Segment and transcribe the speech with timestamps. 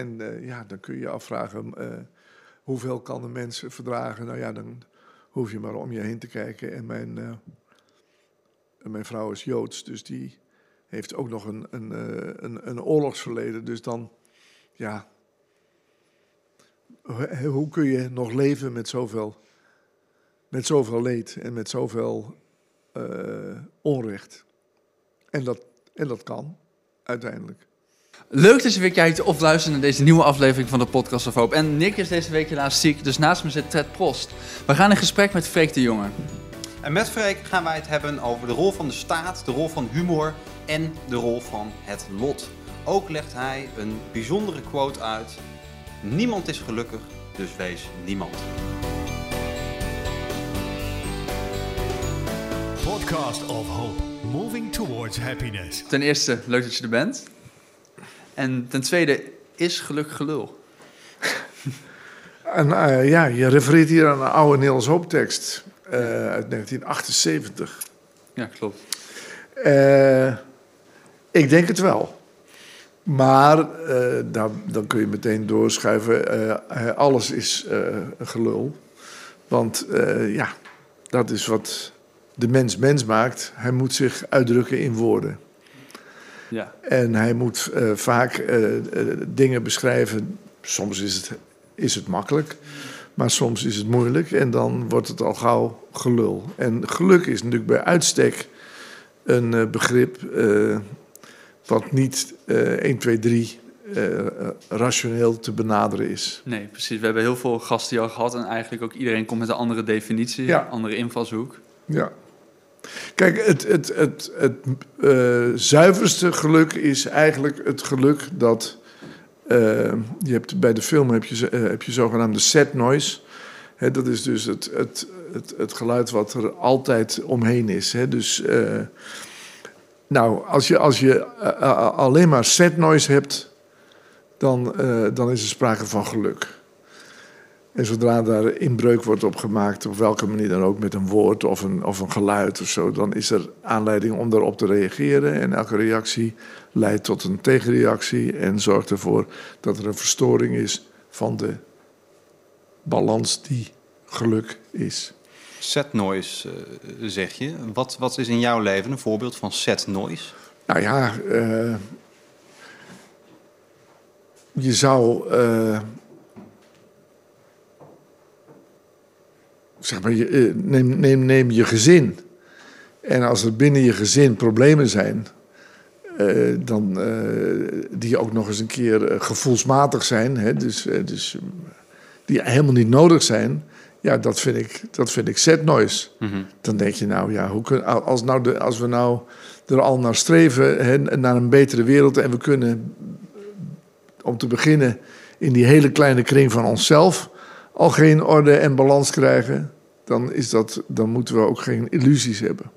[0.00, 1.98] En eh, ja, dan kun je je afvragen, eh,
[2.62, 4.26] hoeveel kan een mens verdragen?
[4.26, 4.82] Nou ja, dan
[5.30, 6.72] hoef je maar om je heen te kijken.
[6.72, 7.32] En mijn, eh,
[8.78, 10.38] mijn vrouw is Joods, dus die
[10.86, 11.90] heeft ook nog een, een,
[12.44, 13.64] een, een oorlogsverleden.
[13.64, 14.12] Dus dan,
[14.72, 15.08] ja,
[17.42, 19.36] hoe, kun je nog leven met zoveel,
[20.48, 22.36] met zoveel leed en met zoveel
[23.82, 24.44] onrecht?
[25.30, 26.56] En dat, en dat kan,
[27.02, 27.68] uiteindelijk.
[28.28, 31.34] Leuk dat je weer kijkt of luistert naar deze nieuwe aflevering van de Podcast of
[31.34, 31.52] Hoop.
[31.52, 34.30] En Nick is deze week helaas ziek, dus naast me zit Ted Prost.
[34.66, 36.08] We gaan in gesprek met Freek de Jonge.
[36.80, 39.68] En met Freek gaan wij het hebben over de rol van de staat, de rol
[39.68, 40.34] van humor
[40.66, 42.50] en de rol van het lot.
[42.84, 45.38] Ook legt hij een bijzondere quote uit.
[46.00, 47.00] Niemand is gelukkig,
[47.36, 48.36] dus wees niemand.
[52.84, 55.84] Podcast of Hope, moving towards happiness.
[55.88, 57.24] Ten eerste, leuk dat je er bent.
[58.40, 59.22] En ten tweede,
[59.54, 60.60] is geluk gelul?
[62.44, 65.98] En eh, ja, je refereert hier aan een oude Nederlands Hooptekst eh,
[66.30, 67.78] uit 1978.
[68.34, 68.80] Ja, klopt.
[69.54, 70.36] Eh,
[71.30, 72.20] ik denk het wel.
[73.02, 73.56] Maar
[74.24, 76.96] daar, dan kun je meteen doorschuiven.
[76.96, 77.66] alles is
[78.20, 78.76] gelul.
[79.48, 79.86] Want
[80.26, 80.48] ja,
[81.06, 81.92] dat is wat
[82.34, 83.52] de mens mens maakt.
[83.54, 85.38] Hij moet zich uitdrukken in woorden.
[86.50, 86.74] Ja.
[86.80, 88.82] En hij moet eh, vaak eh, eh,
[89.28, 90.38] dingen beschrijven.
[90.60, 91.30] Soms is het,
[91.74, 92.56] is het makkelijk,
[93.14, 94.32] maar soms is het moeilijk.
[94.32, 96.44] En dan wordt het al gauw gelul.
[96.56, 98.48] En geluk is natuurlijk bij uitstek
[99.24, 100.18] een begrip
[101.66, 103.60] wat niet eh 1, 2, 3
[103.94, 106.42] eh, eh, rationeel te benaderen is.
[106.44, 106.98] Nee, precies.
[106.98, 109.82] We hebben heel veel gasten al gehad en eigenlijk ook iedereen komt met een andere
[109.82, 110.64] definitie, Ja.
[110.64, 111.58] een andere invalshoek.
[111.84, 112.12] Ja.
[113.14, 114.54] Kijk, het, het, het, het
[115.00, 118.78] eh, zuiverste geluk is eigenlijk het geluk dat.
[119.46, 123.18] eh, je hebt, bij de film heb je, eh, heb je zogenaamde set noise.
[123.92, 127.96] Dat is dus het, het, het, het geluid wat er altijd omheen is.
[128.08, 128.42] Dus,
[130.06, 131.24] nou, als je, als je
[131.94, 133.52] alleen maar set noise hebt,
[134.38, 134.74] dan,
[135.14, 136.59] dan is er sprake van geluk.
[137.80, 141.44] En zodra daar inbreuk wordt op gemaakt, op welke manier dan ook, met een woord
[141.44, 145.40] of een, of een geluid of zo, dan is er aanleiding om daarop te reageren.
[145.40, 146.34] En elke reactie
[146.72, 149.26] leidt tot een tegenreactie en zorgt ervoor
[149.60, 151.54] dat er een verstoring is van de
[152.82, 153.68] balans die
[154.04, 155.12] geluk is.
[155.58, 156.54] Set noise, eh,
[157.08, 157.54] zeg je.
[157.72, 160.32] Wat, wat is in jouw leven een voorbeeld van set noise?
[160.66, 161.74] Nou ja, eh,
[164.52, 165.28] je zou.
[165.30, 165.80] eh,
[169.80, 172.18] zeg maar, je, eh, neem, neem, neem je gezin.
[173.00, 175.26] En als er binnen je gezin problemen zijn.
[176.16, 180.36] eh, dan, eh, die ook nog eens een keer gevoelsmatig zijn.
[180.36, 181.38] Hè, dus, dus,
[182.24, 183.64] die helemaal niet nodig zijn.
[184.00, 186.08] Ja, dat vind ik, dat vind ik set noise.
[186.60, 189.20] Dan denk je nou, ja, hoe kun, als, nou de, als we nou
[189.66, 192.16] er al naar streven, hè, naar een betere wereld...
[192.16, 192.94] en we kunnen,
[194.22, 194.98] om te beginnen,
[195.38, 197.30] in die hele kleine kring van onszelf...
[197.80, 199.72] al geen orde en balans krijgen...
[200.04, 202.70] dan, is dat, dan moeten we ook geen illusies hebben.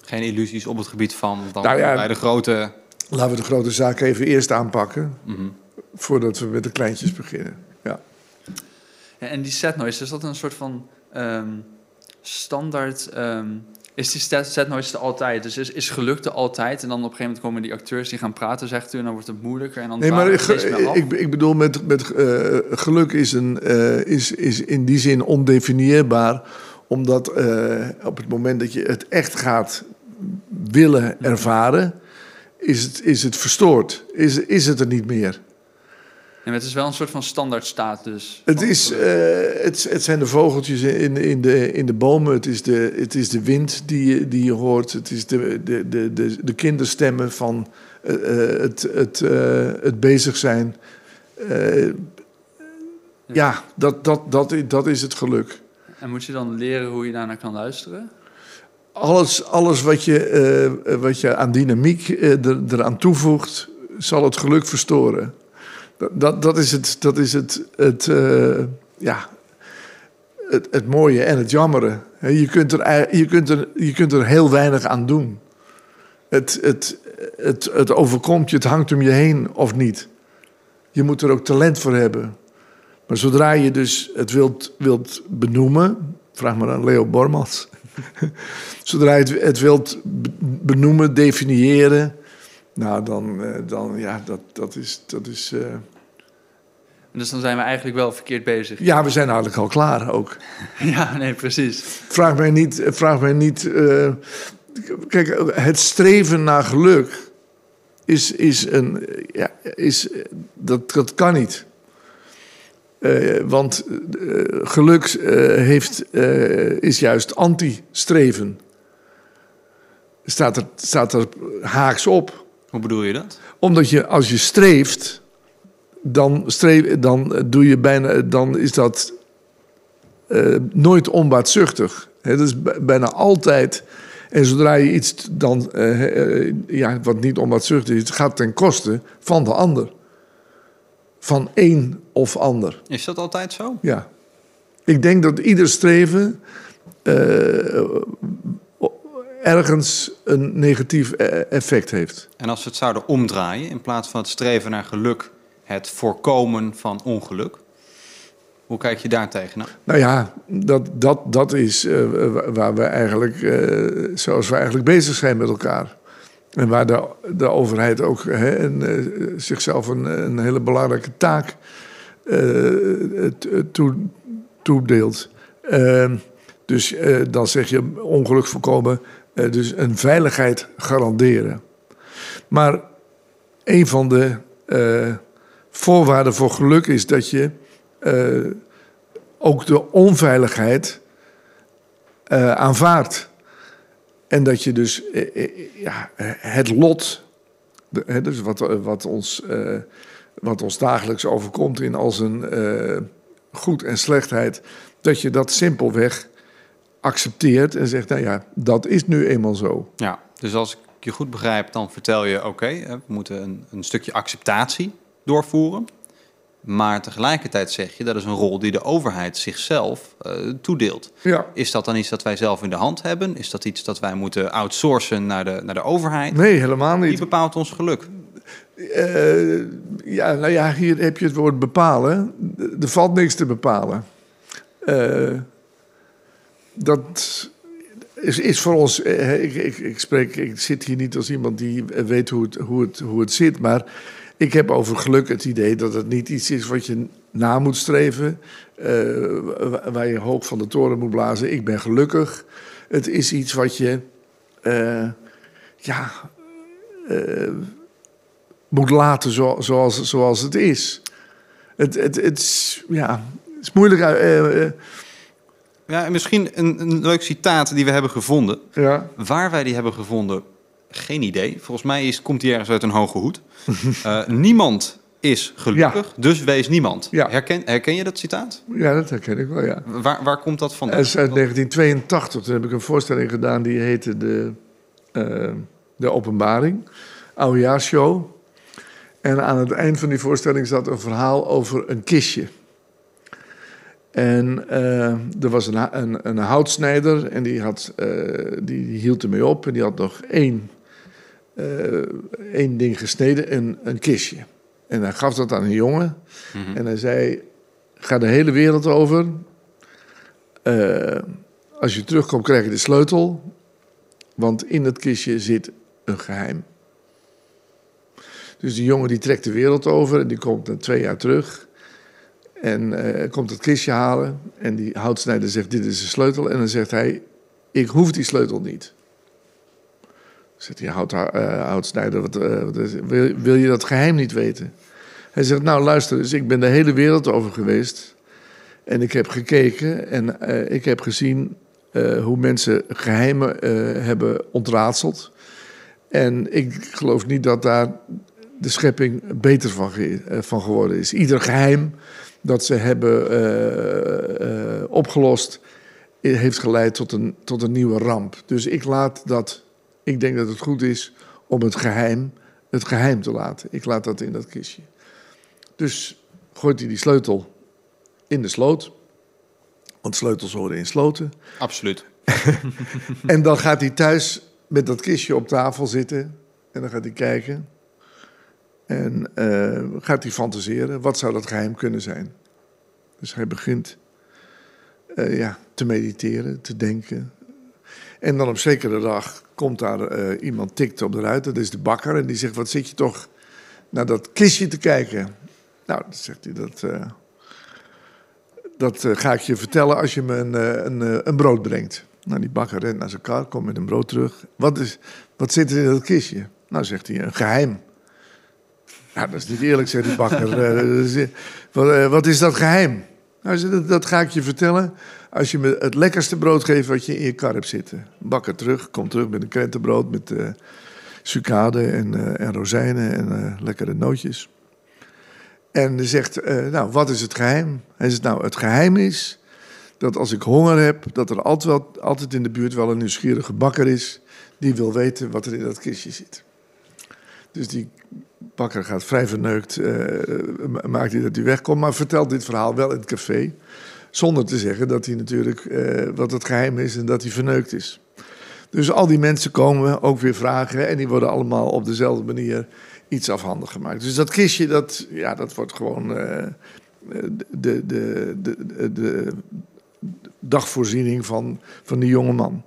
[0.00, 2.72] Geen illusies op het gebied van dan Nou ja, bij de grote...
[3.08, 5.18] Laten we de grote zaak even eerst aanpakken...
[5.24, 5.48] Mhm.
[5.94, 7.64] voordat we met de kleintjes beginnen.
[7.84, 8.00] Ja.
[9.18, 11.48] Ja, en die set noise, is dat een soort van ehm,
[12.20, 13.08] standaard...
[13.08, 13.48] ehm,
[14.00, 15.42] is die set, set noise er altijd?
[15.42, 16.82] Dus is, is geluk er altijd?
[16.82, 19.04] En dan op een gegeven moment komen die acteurs die gaan praten, zegt u, en
[19.04, 19.82] dan wordt het moeilijker.
[19.82, 20.40] En dan Nee, maar ik,
[20.94, 25.22] ik, ik bedoel, met, met eh, geluk is, een, eh, is, is in die zin
[25.22, 26.42] ondefinieerbaar.
[26.86, 29.84] Omdat eh, op het moment dat je het echt gaat
[30.70, 31.94] willen ervaren,
[32.58, 34.04] is het, is het verstoord.
[34.12, 35.40] Is, is het er niet meer.
[36.50, 38.42] En het is wel een soort van standaard staat dus.
[38.44, 38.98] Het, is, eh,
[39.62, 42.32] het, het zijn de vogeltjes in, in, de, in de bomen.
[42.32, 44.92] Het is de, het is de wind die, je- die je hoort.
[44.92, 47.66] Het is de, de, de, de, de kinderstemmen van
[48.02, 48.14] eh,
[48.54, 49.18] eh, het, het,
[49.82, 50.76] het bezig zijn.
[51.48, 51.88] Eh,
[53.26, 55.60] ja, dat, dat, dat, dat is het geluk.
[55.98, 58.10] En moet je dan leren hoe je daarnaar kan luisteren?
[58.92, 62.38] Alles, alles wat, je, wat je aan dynamiek er,
[62.70, 65.34] eraan toevoegt, zal het geluk verstoren.
[66.12, 68.64] Dat, dat, is het, dat is het, het, eh,
[68.98, 69.28] ja,
[70.48, 71.98] het, het mooie en het jammere.
[72.20, 75.38] Je kunt, er, je, kunt er, je kunt er heel weinig aan doen.
[76.28, 76.98] Het, het,
[77.36, 80.08] het, het overkomt je, het hangt om je heen of niet.
[80.90, 82.36] Je moet er ook talent voor hebben.
[83.06, 87.68] Maar zodra je dus het wilt, wilt benoemen, vraag maar aan Leo Bormans.
[88.82, 92.14] Zodra je het, wilt be- benoemen, definiëren,
[92.74, 95.02] Nou, dan, eh, dan ja, dat, dat is.
[95.06, 95.74] Dat is eh,
[97.12, 98.78] Dus dan zijn we eigenlijk wel verkeerd bezig.
[98.78, 100.36] ja, we zijn eigenlijk al klaar ook.
[100.78, 101.82] Ja, nee, precies.
[102.08, 102.82] Vraag mij niet.
[102.84, 104.12] Vraag mij niet eh,
[105.08, 107.30] kijk, het streven naar geluk
[108.04, 109.06] is, is een.
[109.32, 110.08] Ja, is,
[110.54, 111.66] dat, dat kan niet.
[112.98, 118.60] Eh, want eh, geluk eh, heeft, eh, is juist anti-streven.
[120.24, 121.26] Staat er, staat er
[121.62, 122.44] haaks op.
[122.68, 123.38] Hoe bedoel je dat?
[123.58, 125.22] Omdat je als je streeft,
[126.02, 129.12] dan, streef, dan doe je bijna, dan is dat
[130.30, 132.08] eh, nooit onbaatzuchtig.
[132.22, 133.84] Hè, dat is bijna altijd.
[134.28, 139.00] En zodra je iets dan, eh, eh, ja, wat niet onbaatzuchtig is, gaat ten koste
[139.18, 139.92] van de ander.
[141.18, 142.82] Van één of ander.
[142.86, 143.76] Is dat altijd zo?
[143.80, 144.08] Ja.
[144.84, 146.40] Ik denk dat ieder streven
[149.42, 152.28] ergens een negatief effect heeft.
[152.36, 155.30] En als we het zouden omdraaien, in plaats van het streven naar geluk,
[155.72, 157.56] het voorkomen van ongeluk.
[158.66, 159.66] Hoe kijk je daar tegenaan?
[159.84, 164.84] Nou ja, dat, dat, dat is eh, wa- waar we eigenlijk, eh, zoals we eigenlijk
[164.84, 165.96] bezig zijn met elkaar.
[166.50, 171.56] En waar de, de overheid ook hè, een, eh, zichzelf een, een hele belangrijke taak
[173.72, 173.94] toe,
[174.62, 175.28] toedeelt.
[175.60, 176.10] Eh,
[176.64, 176.94] dus
[177.30, 179.00] dan zeg je ongeluk voorkomen,
[179.34, 181.60] dus een veiligheid garanderen.
[182.48, 182.80] Maar
[183.64, 184.36] een van de
[185.70, 187.50] voorwaarden voor geluk is dat je
[187.98, 188.50] eh,
[189.38, 191.00] ook de onveiligheid
[192.24, 193.28] eh, aanvaardt.
[194.28, 197.22] En dat je dus eh, ja, het lot,
[198.06, 199.42] hè, dus wat, wat, ons,
[200.34, 202.98] wat ons dagelijks overkomt in al zijn eh,
[203.52, 204.62] goed en slechtheid,
[205.00, 206.28] dat je dat simpelweg
[207.00, 209.92] accepteert en zegt, nou ja, dat is nu eenmaal zo.
[209.96, 213.84] Ja, dus als ik je goed begrijp, dan vertel je: oké, we moeten een, een
[213.84, 214.92] stukje acceptatie
[215.24, 215.86] doorvoeren.
[216.60, 221.12] Maar tegelijkertijd zeg je dat is een rol die de overheid zichzelf eh, toedeelt.
[221.20, 221.46] Ja.
[221.54, 223.36] Is dat dan iets dat wij zelf in de hand hebben?
[223.36, 226.36] Is dat iets dat wij moeten outsourcen naar de, naar de overheid?
[226.36, 227.18] Nee, helemaal Wie niet.
[227.18, 228.08] bepaalt ons geluk?
[228.74, 229.58] Eh,
[230.04, 232.34] ja, nou ja, hier heb je het woord bepalen.
[232.80, 234.04] Er valt niks te bepalen.
[234.80, 235.32] Eh,
[236.74, 237.50] dat
[238.14, 239.00] is, is voor ons.
[239.00, 242.80] ik, ik, ik, spreek, ik zit hier niet als iemand die weet hoe het, hoe,
[242.80, 243.58] het, hoe het zit.
[243.58, 243.84] Maar
[244.40, 247.76] ik heb over geluk het idee dat het niet iets is wat je na moet
[247.76, 248.40] streven.
[248.76, 249.38] eh,
[249.70, 251.52] wa- waar je hoop van de toren moet blazen.
[251.52, 252.44] Ik ben gelukkig.
[252.88, 254.00] Het is iets wat je.
[254.62, 255.08] eh,
[255.76, 256.10] ja.
[257.08, 257.50] eh,
[258.68, 261.02] moet laten zo, zoals, zoals het is.
[261.76, 263.24] Het, het, het is, ja,
[263.56, 264.00] het is moeilijk.
[265.86, 268.58] Ja, en misschien een, een leuk citaat die we hebben gevonden.
[268.72, 269.08] ja.
[269.16, 270.42] Waar wij die hebben gevonden,
[270.90, 271.56] geen idee.
[271.60, 273.40] Volgens mij is, komt die ergens uit een hoge hoed.
[274.02, 277.08] Eh, niemand is gelukkig, dus wees niemand.
[277.10, 277.28] Ja.
[277.30, 278.62] Herken, herken je dat citaat?
[278.74, 279.82] ja, dat herken ik wel, ja.
[279.86, 280.98] Waar, waar komt dat vandaan?
[280.98, 282.42] Dat is uit 1982.
[282.42, 284.52] Toen heb ik een voorstelling gedaan die heette De,
[285.12, 285.52] eh,
[285.96, 286.88] de Openbaring.
[287.34, 288.24] Oudejaarsshow.
[289.20, 292.46] En aan het eind van die voorstelling zat een verhaal over een kistje.
[294.10, 295.10] En eh,
[295.40, 297.92] er was een, een, een houtsnijder en die, had,
[298.62, 299.66] die, die hield ermee op.
[299.66, 300.70] En die had nog één,
[302.52, 304.36] één ding gesneden, een, een kistje.
[304.88, 306.16] En hij gaf dat aan een jongen.
[306.74, 307.42] En hij zei,
[307.94, 309.26] ga de hele wereld over.
[310.62, 311.22] Eh,
[311.80, 313.54] als je terugkomt, krijg je de sleutel.
[314.34, 315.70] Want in het kistje zit
[316.04, 316.64] een geheim.
[318.58, 321.68] Dus die jongen die trekt de wereld over en die komt na twee jaar terug.
[322.62, 324.40] En eh, komt het kistje halen.
[324.58, 326.50] En die houtsnijder zegt: Dit is de sleutel.
[326.50, 327.22] En dan zegt hij:
[327.70, 328.92] Ik hoef die sleutel niet.
[330.60, 332.62] Zegt die hout, eh, houtsnijder: wat, eh,
[333.06, 334.72] wil, wil je dat geheim niet weten?
[335.30, 338.14] Hij zegt: Nou, luister eens, ik ben de hele wereld over geweest.
[338.84, 341.56] En ik heb gekeken en eh, ik heb gezien
[342.22, 343.70] hoe mensen geheimen eh,
[344.04, 345.30] hebben ontraadseld.
[346.08, 347.92] En ik geloof niet dat daar
[348.58, 349.90] de schepping beter van,
[350.40, 351.12] van geworden is.
[351.12, 351.94] Ieder geheim
[352.40, 353.28] dat ze hebben
[354.90, 355.60] opgelost,
[356.20, 358.36] heeft geleid tot een, tot een nieuwe ramp.
[358.46, 359.68] Dus ik laat dat.
[360.02, 361.12] Ik denk dat het goed is
[361.46, 362.32] om het geheim,
[362.70, 363.68] het geheim te laten.
[363.72, 364.82] Ik laat dat in dat kistje.
[365.76, 367.54] Dus gooit hij die sleutel
[368.28, 368.92] in de sloot.
[370.00, 371.32] Want sleutels horen in sloten.
[371.58, 372.04] Absoluut.
[373.26, 376.38] En dan gaat hij thuis met dat kistje op tafel zitten.
[376.72, 377.68] En dan gaat hij kijken.
[378.86, 381.00] En eh, gaat hij fantaseren.
[381.00, 382.32] Wat zou dat geheim kunnen zijn?
[383.20, 383.96] Dus hij begint
[385.14, 387.32] eh, ja, te mediteren, te denken.
[388.20, 391.44] En dan op zekere dag komt daar eh, iemand tikt op de ruit.
[391.44, 392.16] Dat is de bakker.
[392.16, 393.28] En die zegt, wat zit je toch
[393.88, 395.28] naar dat kistje te kijken?
[395.86, 397.06] Nou, dan zegt hij, dat, eh,
[398.78, 400.54] dat eh, ga ik je vertellen als je me een,
[400.86, 402.04] een, een brood brengt.
[402.24, 404.44] Nou, die bakker rent naar zijn kar, komt met een brood terug.
[404.56, 404.98] Wat, is,
[405.36, 406.46] wat zit er in dat kistje?
[406.68, 407.80] Nou, zegt hij, een geheim.
[409.14, 410.48] Ja, dat is niet eerlijk, zegt die bakker.
[412.10, 413.04] Wat is dat geheim?
[413.42, 414.92] Nou, dat, dat ga ik je vertellen
[415.30, 418.06] als je me het lekkerste brood geeft wat je in je kar hebt zitten.
[418.18, 420.48] Bakker terug, komt terug met een krentenbrood met eh
[421.22, 424.48] sucade en, eh, en rozijnen en eh, lekkere nootjes.
[425.70, 427.82] En zegt, nou, wat is het geheim?
[427.96, 429.40] Hij zegt, nou, het geheim is
[429.98, 432.98] dat als ik honger heb, dat er altijd, wel, altijd in de buurt wel een
[432.98, 434.20] nieuwsgierige bakker is
[434.58, 436.44] die wil weten wat er in dat kistje zit.
[437.52, 437.88] Dus die
[438.54, 439.80] bakker gaat vrij verneukt,
[440.68, 443.52] ma- maakt hij dat hij wegkomt, maar vertelt dit verhaal wel in het café.
[444.10, 447.72] Zonder te zeggen dat hij natuurlijk eh, wat het geheim is en dat hij verneukt
[447.72, 448.00] is.
[448.70, 452.66] Dus al die mensen komen ook weer vragen en die worden allemaal op dezelfde manier
[453.08, 454.00] iets afhandig gemaakt.
[454.02, 456.46] Dus dat kistje, dat, ja, dat wordt gewoon eh,
[457.50, 459.32] de, de, de, de, de
[460.40, 462.62] dagvoorziening van, van die jonge man.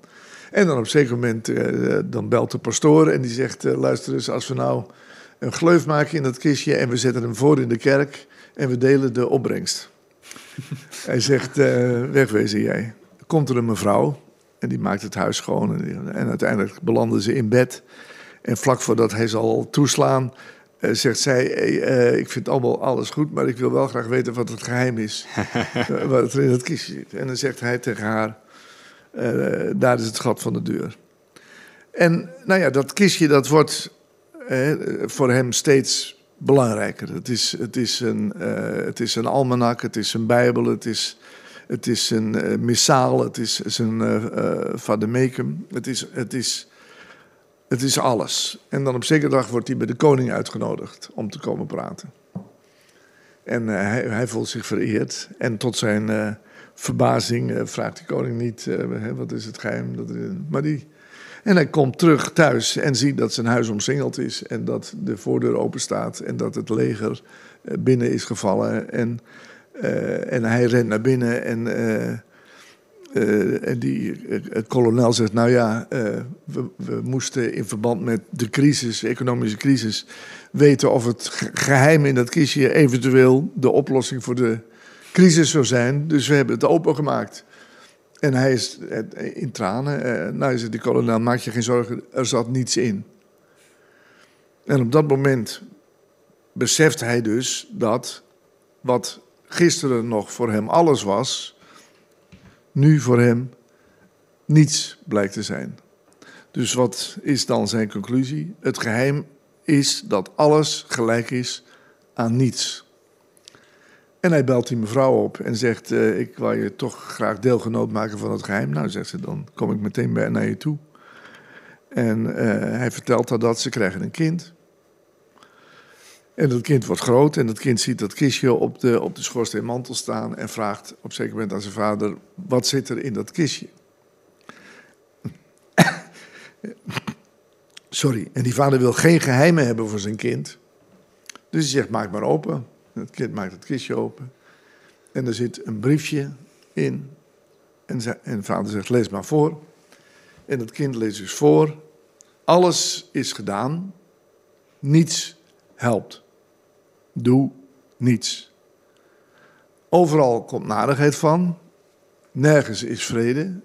[0.53, 3.65] En dan op een zeker moment eh, dan belt de pastoor en die zegt...
[3.65, 4.83] eh, luister eens, als we nou
[5.39, 6.75] een gleuf maken in dat kistje...
[6.75, 9.89] en we zetten hem voor in de kerk en we delen de opbrengst.
[11.05, 12.93] Hij zegt, eh, wegwezen jij.
[13.27, 14.19] Komt er een mevrouw
[14.59, 15.73] en die maakt het huis schoon.
[15.75, 17.83] En, die- en uiteindelijk belanden ze in bed.
[18.41, 20.33] En vlak voordat hij zal toeslaan...
[20.79, 23.31] zegt zij, hey, ik vind allemaal alles goed...
[23.33, 25.27] maar ik wil wel graag weten wat het geheim is.
[26.07, 27.13] wat er in het kistje zit.
[27.13, 28.41] En dan zegt hij tegen haar...
[29.13, 30.97] eh, daar is het gat van de deur.
[31.91, 33.91] En nou ja, dat kistje dat wordt
[34.47, 34.73] eh,
[35.05, 37.13] voor hem steeds belangrijker.
[37.13, 40.85] Het is, het is, een, eh, het is een almanak, het is een bijbel, het
[40.85, 41.17] is,
[41.67, 45.65] het is een missaal, het is eh eh, vademecum.
[45.71, 46.67] Het is, het, is,
[47.67, 48.65] het is alles.
[48.69, 52.13] En dan op zekere dag wordt hij bij de koning uitgenodigd om te komen praten.
[53.43, 55.29] En hij, hij voelt zich vereerd.
[55.37, 56.37] En tot zijn
[56.73, 59.95] verbazing eh, vraagt de koning niet: eh, hè, wat is het geheim?
[59.95, 60.07] Dat,
[60.49, 60.87] maar die.
[61.43, 64.43] En hij komt terug thuis en ziet dat zijn huis omsingeld is.
[64.43, 66.19] En dat de voordeur open staat.
[66.19, 67.21] En dat het leger
[67.61, 68.91] eh, binnen is gevallen.
[68.91, 69.19] En,
[70.29, 71.43] en hij rent naar binnen.
[71.43, 72.17] En, eh,
[73.67, 74.21] en die
[74.67, 80.05] kolonel zegt: Nou ja, we, we moesten in verband met de crisis, de economische crisis.
[80.51, 84.59] weten of het ge- geheim in dat kistje eventueel de oplossing voor de
[85.13, 86.07] crisis zou zijn.
[86.07, 87.45] Dus we hebben het opengemaakt.
[88.19, 90.03] En hij is eh, in tranen.
[90.03, 93.05] eh, nou, zegt die kolonel, maak je geen zorgen, er zat niets in.
[94.65, 95.61] En op dat moment
[96.53, 98.23] beseft hij dus dat
[98.81, 101.57] wat gisteren nog voor hem alles was,
[102.71, 103.49] nu voor hem
[104.45, 105.79] niets blijkt te zijn.
[106.51, 108.55] Dus wat is dan zijn conclusie?
[108.59, 109.25] Het geheim
[109.63, 111.63] is dat alles gelijk is
[112.13, 112.92] aan niets.
[114.23, 117.91] En hij belt die mevrouw op en zegt: eh, Ik wil je toch graag deelgenoot
[117.91, 118.69] maken van het geheim.
[118.69, 120.77] Nou, zegt ze, dan kom ik meteen bij naar je toe.
[121.89, 124.53] En eh, hij vertelt haar dat ze krijgen een kind.
[126.35, 129.23] En dat kind wordt groot en dat kind ziet dat kistje op de, op de
[129.23, 133.13] schoorsteenmantel staan en vraagt op een zeker moment aan zijn vader: Wat zit er in
[133.13, 133.67] dat kistje?
[137.89, 138.29] Sorry.
[138.33, 140.57] En die vader wil geen geheimen hebben voor zijn kind.
[141.49, 142.71] Dus hij zegt: Maak maar open.
[142.93, 144.31] Het kind maakt het kistje open.
[145.11, 146.31] En er zit een briefje
[146.73, 147.09] in.
[147.85, 149.61] En, ze- en de vader zegt: Lees maar voor.
[150.45, 151.75] En het kind leest dus voor.
[152.43, 153.93] Alles is gedaan.
[154.79, 155.37] Niets
[155.75, 156.23] helpt.
[157.13, 157.51] Doe
[157.97, 158.51] niets.
[159.89, 161.57] Overal komt narigheid van.
[162.31, 163.59] Nergens is vrede.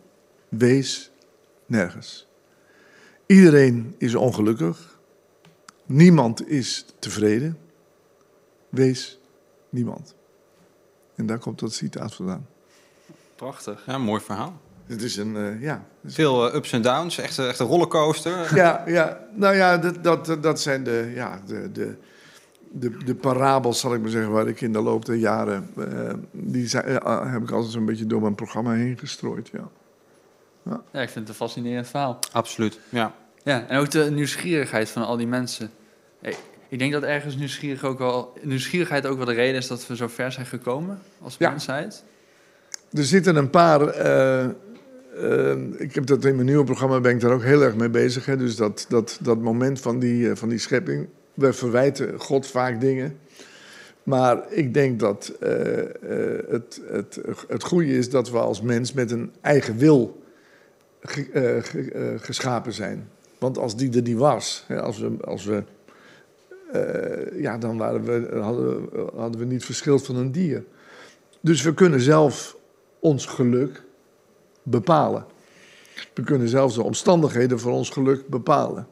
[0.49, 1.11] Wees
[1.67, 2.27] nergens.
[3.27, 4.99] Iedereen is ongelukkig.
[5.87, 7.59] Niemand is tevreden.
[8.69, 9.19] Wees
[9.71, 10.15] niemand.
[11.15, 12.47] En daar komt dat citaat vandaan.
[13.37, 13.83] Prachtig.
[13.87, 14.61] Ja, mooi verhaal.
[14.87, 15.85] Het is een, eh, ja.
[16.01, 18.49] het is- Veel eh, ups en downs, echt, een- echt een rollercoaster.
[18.57, 21.97] Ja, ja, nou ja, dat, dat, dat zijn de, ja, de, de,
[22.73, 26.15] de, de parabels, zal ik maar zeggen, waar ik in de loop der jaren, eh,
[26.33, 29.69] die zijn, eh, heb ik altijd zo'n beetje door mijn programma heen gestrooid, ja.
[30.93, 32.19] Ja, ik vind het een fascinerend verhaal.
[32.33, 33.15] Absoluut, ja.
[33.43, 35.71] Ja, en ook de nieuwsgierigheid van al die mensen.
[36.21, 36.35] Hey,
[36.69, 39.97] ik denk dat ergens nieuwsgierig ook wel, nieuwsgierigheid ook wel de reden is dat we
[39.97, 41.51] zo ver zijn gekomen als Ja.
[41.51, 42.05] mensheid.
[42.93, 43.89] Er zitten een paar.
[43.89, 47.75] eh, eh, ik heb dat in mijn nieuwe programma ben ik daar ook heel erg
[47.77, 48.25] mee bezig.
[48.27, 48.37] Hè?
[48.37, 51.09] Dus dat, dat, dat moment van die, eh, van die schepping.
[51.35, 53.19] We verwijten God vaak dingen.
[54.03, 55.33] Maar ik denk dat
[56.49, 60.23] het, het, het goede is dat we als mens met een eigen wil
[61.03, 63.09] ge- ge- geschapen zijn.
[63.39, 65.63] Want als die er niet was, hè, als we, als we
[66.73, 70.65] eh, ja, dan waren we, hadden, hadden we niet verschild van een dier.
[71.41, 72.57] Dus we kunnen zelf
[72.99, 73.83] ons geluk
[74.63, 75.25] bepalen.
[76.15, 78.87] We kunnen zelfs de omstandigheden voor ons geluk bepalen.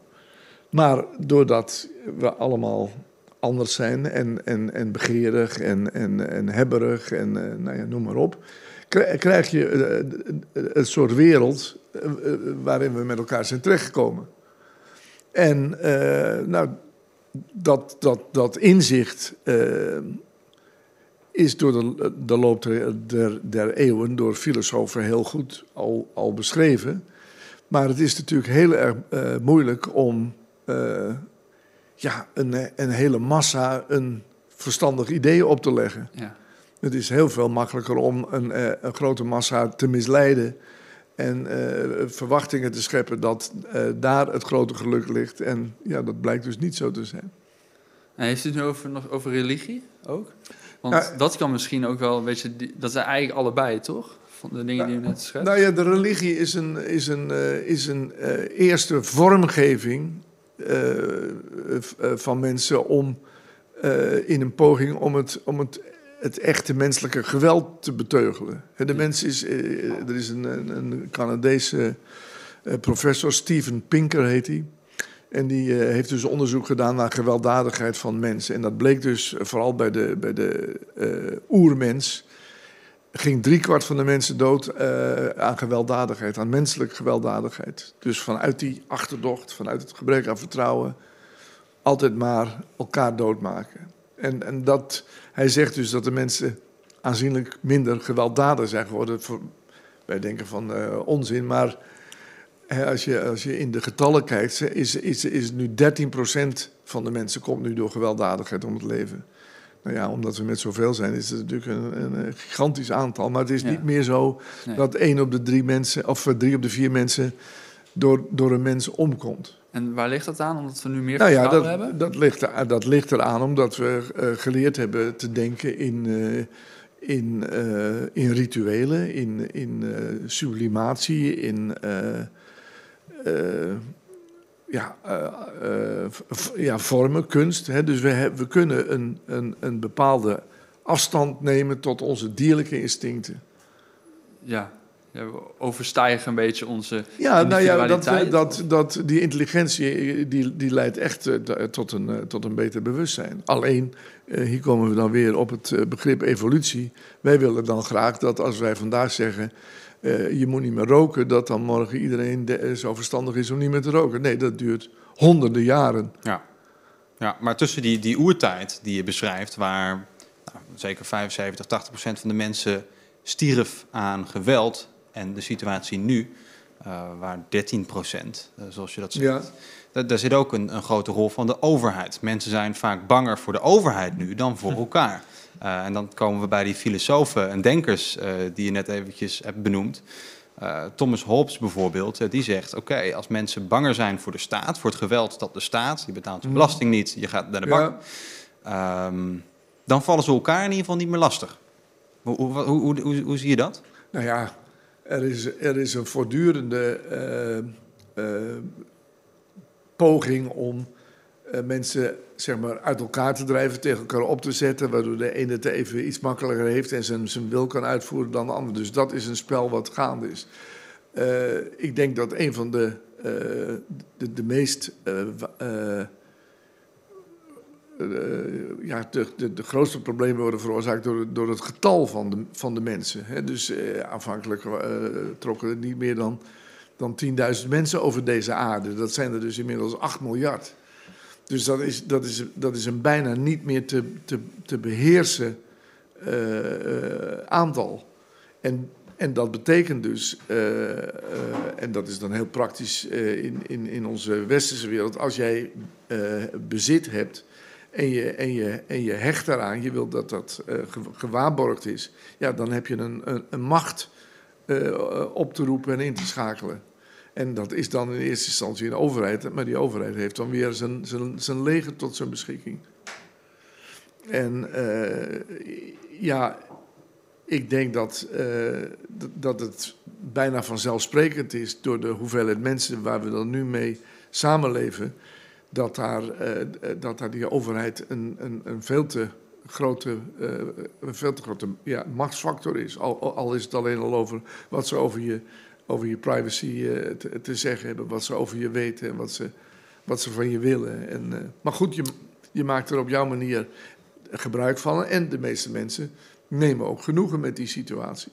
[0.71, 2.90] Maar doordat we allemaal
[3.40, 8.02] anders zijn en, en, en begeerig en, en, en hebberig en eh, nou ja, noem
[8.02, 8.45] maar op,
[8.88, 11.78] krij- krijg je eh, een soort wereld
[12.62, 14.28] waarin we met elkaar zijn terechtgekomen.
[15.33, 15.78] En
[16.47, 16.68] nou,
[17.52, 19.99] dat, dat, dat inzicht eh,
[21.31, 26.35] is door de, de loop der, der, der eeuwen door filosofen heel goed al, al
[26.35, 27.05] beschreven.
[27.69, 31.14] Maar het is natuurlijk heel erg eh, moeilijk om eh,
[31.95, 36.09] ja, een, een hele massa een verstandig idee op te leggen.
[36.12, 36.37] Ja.
[36.81, 40.57] Het is heel veel makkelijker om een, een grote massa te misleiden
[41.16, 45.40] en eh, verwachtingen te scheppen dat eh, daar het grote geluk ligt.
[45.40, 47.32] En ja, dat blijkt dus niet zo te zijn.
[48.14, 50.32] En heeft u het nu over, nog over religie ook?
[50.80, 51.16] Want Ja.
[51.16, 52.52] dat kan misschien ook wel een beetje...
[52.75, 54.18] Dat zijn eigenlijk allebei, toch?
[54.25, 55.49] Van de dingen die u net schetst.
[55.49, 58.12] Nou ja, de religie is een, is een, eh, is een
[58.56, 60.12] eerste vormgeving
[62.14, 63.18] van mensen om
[64.26, 65.80] in een poging om het, om het,
[66.18, 68.64] het echte menselijke geweld te beteugelen.
[68.76, 71.94] De mens is, eh, er is een, een, Canadese
[72.62, 74.64] eh, professor, Steven Pinker heet hij.
[75.28, 78.54] En die eh, heeft dus onderzoek gedaan naar gewelddadigheid van mensen.
[78.54, 82.26] En dat bleek dus vooral bij de, bij de eh, oermens
[83.12, 87.94] ging driekwart van de mensen dood eh, aan gewelddadigheid, aan menselijke gewelddadigheid.
[87.99, 90.96] Dus vanuit die achterdocht, vanuit het gebrek aan vertrouwen,
[91.82, 93.90] altijd maar elkaar doodmaken.
[94.16, 96.58] En, en dat, hij zegt dus dat de mensen
[97.00, 99.23] aanzienlijk minder gewelddadig zijn geworden.
[99.23, 99.40] Voor,
[100.04, 101.76] wij denken van eh, onzin, maar
[102.66, 105.73] hè, als, je, als je in de getallen kijkt, is, is, is nu 13%
[106.85, 109.25] van de mensen komt nu door gewelddadigheid om het leven.
[109.82, 113.30] Nou ja, omdat we met zoveel zijn, is het natuurlijk een, een gigantisch aantal.
[113.30, 113.70] Maar het is Ja.
[113.70, 114.76] niet meer zo Nee.
[114.76, 117.35] dat één op de drie mensen, of eh, drie op de vier mensen,
[117.92, 119.59] door, door een mens omkomt.
[119.76, 120.56] En waar ligt dat aan?
[120.58, 121.98] Omdat we nu meer Nou ja, dat, hebben?
[121.98, 127.08] dat, ligt, er- dat ligt eraan omdat we eh, geleerd hebben te denken in, eh,
[127.16, 129.84] in, eh, in rituelen, in, in
[130.26, 131.74] sublimatie, in
[134.70, 134.96] ja,
[136.56, 137.66] ja, vormen, kunst.
[137.66, 137.84] Hè?
[137.84, 140.42] Dus we, we kunnen een, een, een bepaalde
[140.82, 143.42] afstand nemen tot onze dierlijke instincten.
[144.42, 144.72] Ja.
[145.16, 150.57] Ja, we overstijgen een beetje onze Ja, nou ja, dat, dat, dat, die intelligentie die,
[150.57, 153.42] die leidt echt eh, tot een, eh, tot een beter bewustzijn.
[153.44, 153.94] Alleen,
[154.26, 156.92] eh, hier komen we dan weer op het begrip evolutie.
[157.20, 159.52] Wij willen dan graag dat als wij vandaag zeggen...
[160.00, 163.59] eh, je moet niet meer roken, dat dan morgen iedereen de- zo verstandig is om
[163.59, 164.20] niet meer te roken.
[164.20, 166.12] Nee, dat duurt honderden jaren.
[166.22, 166.42] Ja.
[167.18, 170.07] ja, maar tussen die, die oertijd die je beschrijft, waar
[170.52, 172.85] nou, zeker 75, 80 procent van de mensen
[173.22, 176.33] stierf aan geweld, en de situatie nu,
[176.83, 179.50] eh, waar 13 procent, eh, zoals je dat zegt, Ja.
[179.92, 182.18] da- daar zit ook een, een grote rol van de overheid.
[182.20, 185.22] Mensen zijn vaak banger voor de overheid nu dan voor elkaar.
[185.59, 188.18] Eh, en dan komen we bij die filosofen en denkers
[188.55, 190.02] die je net eventjes hebt benoemd.
[190.94, 194.98] Thomas Hobbes bijvoorbeeld, die zegt: Oké, als mensen banger zijn voor de staat, voor het
[194.98, 197.94] geweld dat de staat, je betaalt je belasting niet, je gaat naar de bank,
[198.64, 199.07] Ja.
[199.07, 199.35] ehm,
[199.87, 201.59] dan vallen ze elkaar in ieder geval niet meer lastig.
[202.22, 203.83] Hoe, hoe, hoe, hoe zie je dat?
[204.11, 204.52] Nou ja,
[205.09, 207.59] er is, er is een voortdurende eh,
[208.14, 208.57] eh,
[209.97, 210.87] poging om
[211.53, 215.35] eh, mensen zeg maar, uit elkaar te drijven, tegen elkaar op te zetten, waardoor de
[215.35, 218.75] ene het even iets makkelijker heeft en zijn, zijn wil kan uitvoeren dan de ander.
[218.75, 220.47] Dus dat is een spel wat gaande is.
[221.77, 222.92] Ik denk dat een van de,
[224.16, 224.92] de, de meest
[228.82, 232.74] ja, de, de, de grootste problemen worden veroorzaakt door, door het getal van de, van
[232.74, 233.24] de mensen.
[233.24, 233.44] Hè.
[233.44, 234.94] Dus eh, aanvankelijk eh,
[235.38, 236.40] trokken er niet meer dan,
[236.96, 237.18] dan
[237.62, 238.94] 10.000 mensen over deze aarde.
[238.94, 240.74] Dat zijn er dus inmiddels 8 miljard.
[241.44, 245.59] Dus dat is, dat is, dat is een bijna niet meer te, te, te beheersen
[246.20, 248.06] eh, eh, aantal.
[248.61, 251.09] En, en dat betekent dus, eh, eh,
[251.76, 255.70] en dat is dan heel praktisch eh, in, in, in onze westerse wereld, als jij
[256.06, 256.18] eh,
[256.68, 257.44] bezit hebt
[257.96, 261.87] en je, en, je, en je hecht daaraan, je wilt dat dat eh, ge- gewaarborgd
[261.87, 264.11] is, ja, dan heb je een, een, macht
[264.64, 266.82] eh, op te roepen en in te schakelen.
[267.32, 270.72] En dat is dan in eerste instantie een overheid, maar die overheid heeft dan weer
[270.72, 272.78] zijn, zijn, zijn leger tot zijn beschikking.
[274.30, 275.40] En eh,
[276.20, 276.59] ja,
[277.44, 278.28] ik denk dat,
[279.35, 279.94] dat het
[280.32, 285.14] bijna vanzelfsprekend is door de hoeveelheid mensen waar we dan nu mee samenleven,
[285.76, 286.66] dat daar, eh,
[286.98, 289.28] dat daar die overheid een, een, een veel te
[289.66, 290.48] grote, eh,
[291.00, 292.98] een veel te grote ja, machtsfactor is.
[292.98, 295.40] Al, al is het alleen al over wat ze over je,
[295.86, 299.30] over je privacy eh, te, te zeggen hebben, wat ze over je weten en wat
[299.30, 299.50] ze,
[300.04, 301.08] wat ze van je willen.
[301.08, 302.04] En, eh, maar goed, je,
[302.52, 303.68] je maakt er op jouw manier
[304.30, 306.10] gebruik van en de meeste mensen
[306.48, 308.32] nemen ook genoegen met die situatie.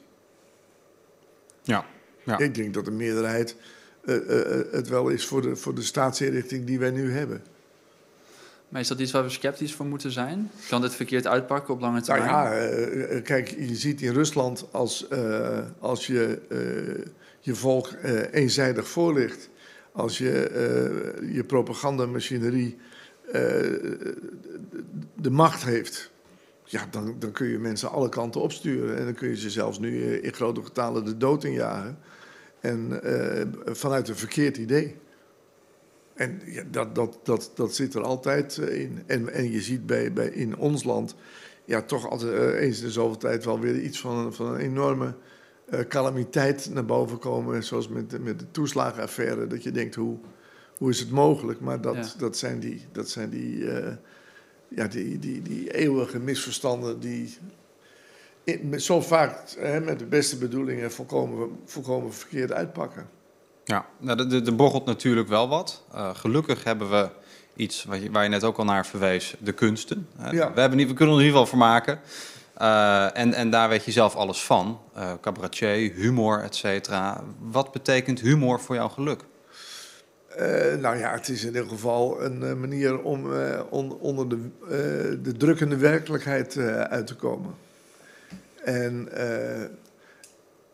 [1.63, 1.85] Ja.
[2.23, 2.37] ja.
[2.37, 3.63] Ik denk dat de meerderheid eh, eh, eh,
[4.71, 7.41] het wel is voor de, voor de staatsinrichting die wij nu hebben.
[8.69, 10.51] Maar is dat iets waar we sceptisch voor moeten zijn?
[10.69, 12.29] Kan dit verkeerd uitpakken op lange Nou termijn?
[12.29, 17.05] ja, eh, eh, kijk, je ziet in Rusland als, eh, als je eh,
[17.39, 19.49] je volk eh, eenzijdig voorlicht,
[19.91, 22.77] als je eh, je propagandamachinerie
[23.31, 23.41] eh,
[25.15, 26.11] de macht heeft,
[26.65, 28.97] ja, dan, dan kun je mensen alle kanten opsturen.
[28.97, 31.97] En dan kun je ze zelfs nu eh, in grote getalen de dood injagen.
[32.63, 34.95] En eh, vanuit een verkeerd idee.
[36.13, 39.03] En ja, dat, dat, dat, dat zit er altijd eh, in.
[39.05, 41.15] En, en je ziet bij, bij, in ons land
[41.65, 44.47] ja, toch altijd eh, eens in de zoveel tijd wel weer iets van, een- van
[44.53, 45.15] een enorme
[45.69, 47.63] eh, calamiteit naar boven komen.
[47.63, 49.47] Zoals met, de- met de toeslagenaffaire.
[49.47, 50.17] Dat je denkt, hoe,
[50.77, 51.59] hoe is het mogelijk?
[51.59, 52.07] Maar dat, Ja.
[52.17, 53.65] dat zijn die, dat zijn die,
[54.67, 57.37] ja, die, die, die eeuwige misverstanden die
[58.77, 63.09] zo vaak hè, met de beste bedoelingen volkomen, volkomen verkeerd uitpakken.
[63.63, 65.83] Ja, nou, er- borrelt natuurlijk wel wat.
[65.93, 67.09] Eh, gelukkig hebben we
[67.55, 70.07] iets waar je, waar je net ook al naar verwees, de kunsten.
[70.31, 70.53] Ja.
[70.53, 71.99] We, hebben niet, we kunnen er in ieder geval maken.
[72.53, 74.79] Eh, en, en daar weet je zelf alles van.
[74.93, 77.23] Eh cabaretier, humor, et cetera.
[77.39, 79.21] Wat betekent humor voor jouw geluk?
[80.27, 84.29] Eh, nou ja, het is in ieder geval een eh, manier om eh, on- onder
[84.29, 84.69] de, eh,
[85.23, 87.53] de drukkende werkelijkheid eh, uit te komen.
[88.63, 89.63] En eh,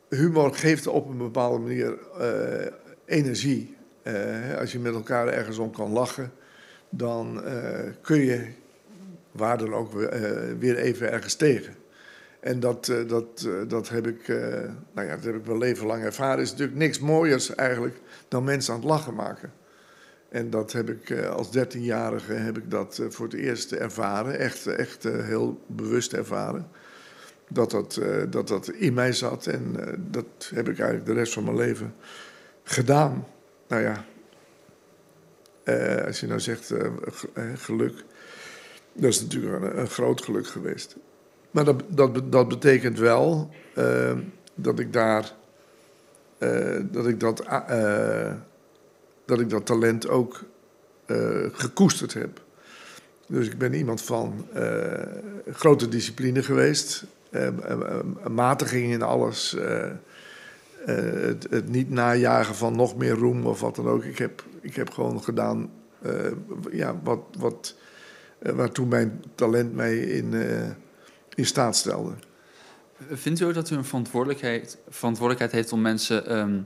[0.09, 2.71] humor geeft op een bepaalde manier eh,
[3.05, 3.75] energie.
[4.01, 6.31] Eh, als je met elkaar ergens om kan lachen,
[6.89, 7.43] dan
[8.01, 8.47] kun je
[9.31, 9.91] waar dan ook
[10.59, 11.75] weer, even ergens tegen.
[12.39, 14.27] En dat, dat, dat, heb ik,
[14.93, 16.37] nou ja, dat heb ik mijn leven lang ervaren.
[16.37, 19.53] Het is natuurlijk niks mooiers eigenlijk dan mensen aan het lachen maken.
[20.29, 24.39] En dat heb ik als dertienjarige heb ik dat voor het eerst ervaren.
[24.39, 26.67] Echt, echt heel bewust ervaren.
[27.51, 29.45] Dat dat, eh, dat dat in mij zat.
[29.47, 31.95] En eh, dat heb ik eigenlijk de rest van mijn leven
[32.63, 33.27] gedaan.
[33.67, 34.05] Nou ja,
[35.63, 36.73] eh, als je nou zegt
[37.55, 38.03] geluk.
[38.93, 40.95] Dat is natuurlijk een, groot geluk geweest.
[41.51, 43.49] Maar dat, dat, dat betekent wel
[44.55, 45.33] dat ik daar.
[46.81, 47.43] dat, ik dat,
[49.25, 50.43] dat ik dat talent ook
[51.51, 52.41] gekoesterd heb.
[53.29, 54.63] Dus ik ben iemand van eh,
[55.51, 57.05] grote discipline geweest.
[57.29, 59.55] eh, eh, matiging in alles.
[60.85, 64.03] het, het niet najagen van nog meer roem of wat dan ook.
[64.03, 65.71] Ik heb, ik heb gewoon gedaan
[66.71, 67.75] ja, wat, wat,
[68.39, 70.33] waartoe mijn talent mij in,
[71.35, 72.13] in staat stelde.
[73.09, 76.59] Vindt u ook dat u een verantwoordelijkheid, verantwoordelijkheid heeft om mensen ehm,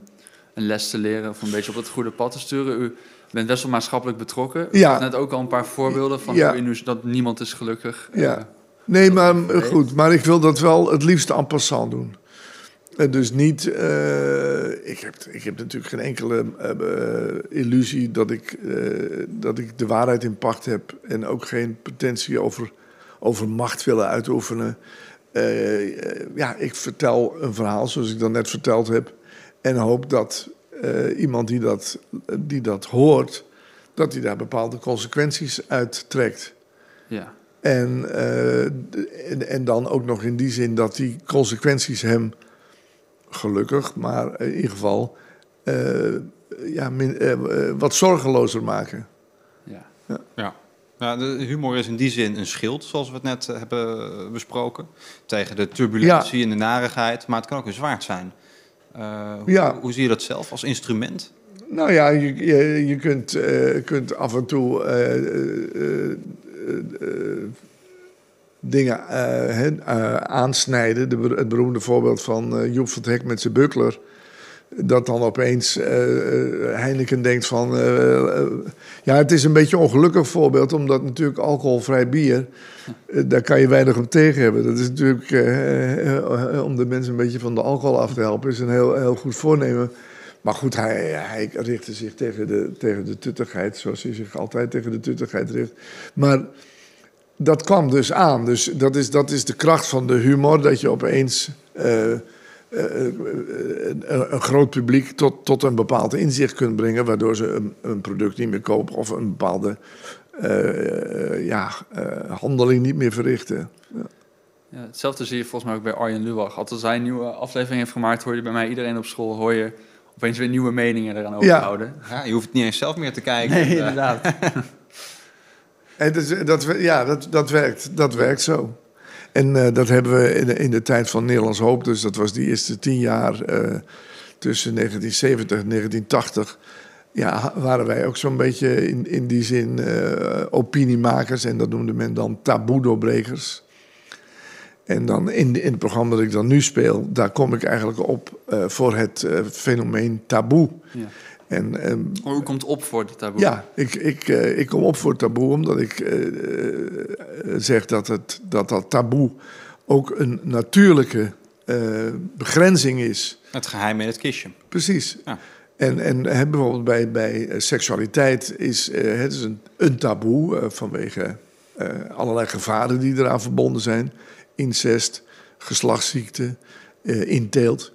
[0.54, 2.80] een les te leren of een beetje op het goede pad te sturen?
[2.80, 2.96] U
[3.34, 4.68] bent best wel maatschappelijk betrokken.
[4.72, 4.98] Ja.
[4.98, 6.46] net ook al een paar voorbeelden van Ja.
[6.48, 8.10] hoe dat niemand is gelukkig.
[8.12, 8.36] Ja.
[8.38, 8.44] eh,
[8.86, 9.94] Nee, maar eh, goed.
[9.94, 12.16] Maar ik wil dat wel het liefst en passant doen.
[12.96, 13.66] En dus niet...
[13.72, 19.58] eh, ik, heb, ik heb natuurlijk geen enkele eh, eh, illusie dat ik, eh, dat
[19.58, 20.94] ik de waarheid in pacht heb.
[21.02, 22.72] En ook geen pretentie over,
[23.20, 24.76] over macht willen uitoefenen.
[25.32, 29.12] Eh, eh, ja, ik vertel een verhaal zoals ik dat net verteld heb.
[29.60, 30.48] En hoop dat
[30.84, 31.98] eh, iemand die dat,
[32.38, 33.44] die dat hoort...
[33.94, 36.54] dat hij daar bepaalde consequenties uit trekt.
[37.08, 37.32] ja.
[37.60, 38.64] En, eh,
[39.30, 42.32] en, en dan ook nog in die zin dat die consequenties hem
[43.28, 45.16] gelukkig, maar in ieder geval
[45.62, 46.12] eh,
[46.66, 49.06] ja, min- wat zorgelozer maken.
[49.64, 49.86] ja.
[50.36, 50.54] Ja.
[50.98, 54.86] Ja, de humor is in die zin een schild, zoals we het net hebben besproken.
[55.26, 57.26] Tegen de turbulentie en de narigheid.
[57.26, 58.32] Maar het kan ook een zwaard zijn.
[58.94, 59.78] Eh, hoe, Ja.
[59.80, 61.32] hoe zie je dat zelf als instrument?
[61.68, 65.24] Nou ja, je, je, je kunt, eh, kunt af en toe eh, eh,
[65.74, 66.10] eh,
[67.00, 67.44] eh,
[68.60, 71.08] dingen eh, eh, aansnijden.
[71.08, 73.98] De, het beroemde voorbeeld van eh, Joep van het Hek met zijn buckler.
[74.76, 77.76] Dat dan opeens eh, eh, Heineken denkt van...
[77.76, 78.42] eh,
[79.02, 80.72] ja, het is een beetje een ongelukkig voorbeeld...
[80.72, 82.46] omdat natuurlijk alcoholvrij bier...
[83.26, 84.64] daar kan je weinig op tegen hebben.
[84.64, 85.30] Dat is natuurlijk...
[86.64, 88.50] om de mensen een beetje van de alcohol af te helpen...
[88.50, 89.90] is een heel, heel goed voornemen.
[90.40, 93.76] Maar goed, hij, hij richtte zich tegen de, tegen de tuttigheid...
[93.76, 95.72] zoals hij zich altijd tegen de tuttigheid richt.
[96.14, 96.44] Maar
[97.36, 98.44] dat kwam dus aan.
[98.44, 100.62] Dus dat is, dat is de kracht van de humor...
[100.62, 101.50] dat je opeens...
[102.74, 103.14] eh, eh,
[103.86, 108.00] een, een groot publiek tot, tot een bepaald inzicht kunt brengen, waardoor ze een, een
[108.00, 109.76] product niet meer kopen of een bepaalde
[110.40, 113.70] eh, ja, eh, handeling niet meer verrichten.
[114.68, 116.58] Ja, hetzelfde zie je volgens mij ook bij Arjen Lubach.
[116.58, 119.54] Als hij een nieuwe aflevering heeft gemaakt, hoor je bij mij iedereen op school, hoor
[119.54, 119.72] je
[120.16, 121.94] opeens weer nieuwe meningen eraan overhouden.
[122.10, 123.54] Ja, je hoeft niet eens zelf meer te kijken.
[123.54, 124.34] Nee, Eh, inderdaad.
[125.96, 128.76] En dat, dat, ja, dat, dat, werkt, dat werkt zo.
[129.34, 132.16] En eh, dat hebben we in de, in de tijd van Nederlands Hoop, dus dat
[132.16, 133.78] was die eerste tien jaar eh,
[134.38, 136.58] tussen 1970 en 1980.
[137.12, 141.44] Ja, waren wij ook zo'n beetje in, in die zin eh, opiniemakers.
[141.44, 143.64] En dat noemde men dan taboe-doorbrekers.
[144.84, 148.08] En dan in, in het programma dat ik dan nu speel, daar kom ik eigenlijk
[148.08, 150.68] op voor het fenomeen taboe.
[150.92, 151.06] Ja.
[151.54, 153.40] En ehm, Hoe komt op voor de taboe?
[153.40, 156.34] ja, ik, ik, eh, ik kom op voor taboe omdat ik eh, eh,
[157.56, 159.30] zeg dat, het, dat dat taboe
[159.86, 161.32] ook een natuurlijke
[162.36, 163.40] begrenzing is.
[163.50, 164.50] Het geheim in het kistje.
[164.68, 165.18] Precies.
[165.24, 165.38] Ja.
[165.76, 171.36] En, en hè, bijvoorbeeld bij, bij seksualiteit is het is een, een taboe vanwege
[172.16, 174.12] allerlei gevaren die eraan verbonden zijn.
[174.54, 175.22] Incest,
[175.58, 176.56] geslachtsziekte,
[177.24, 177.92] inteelt.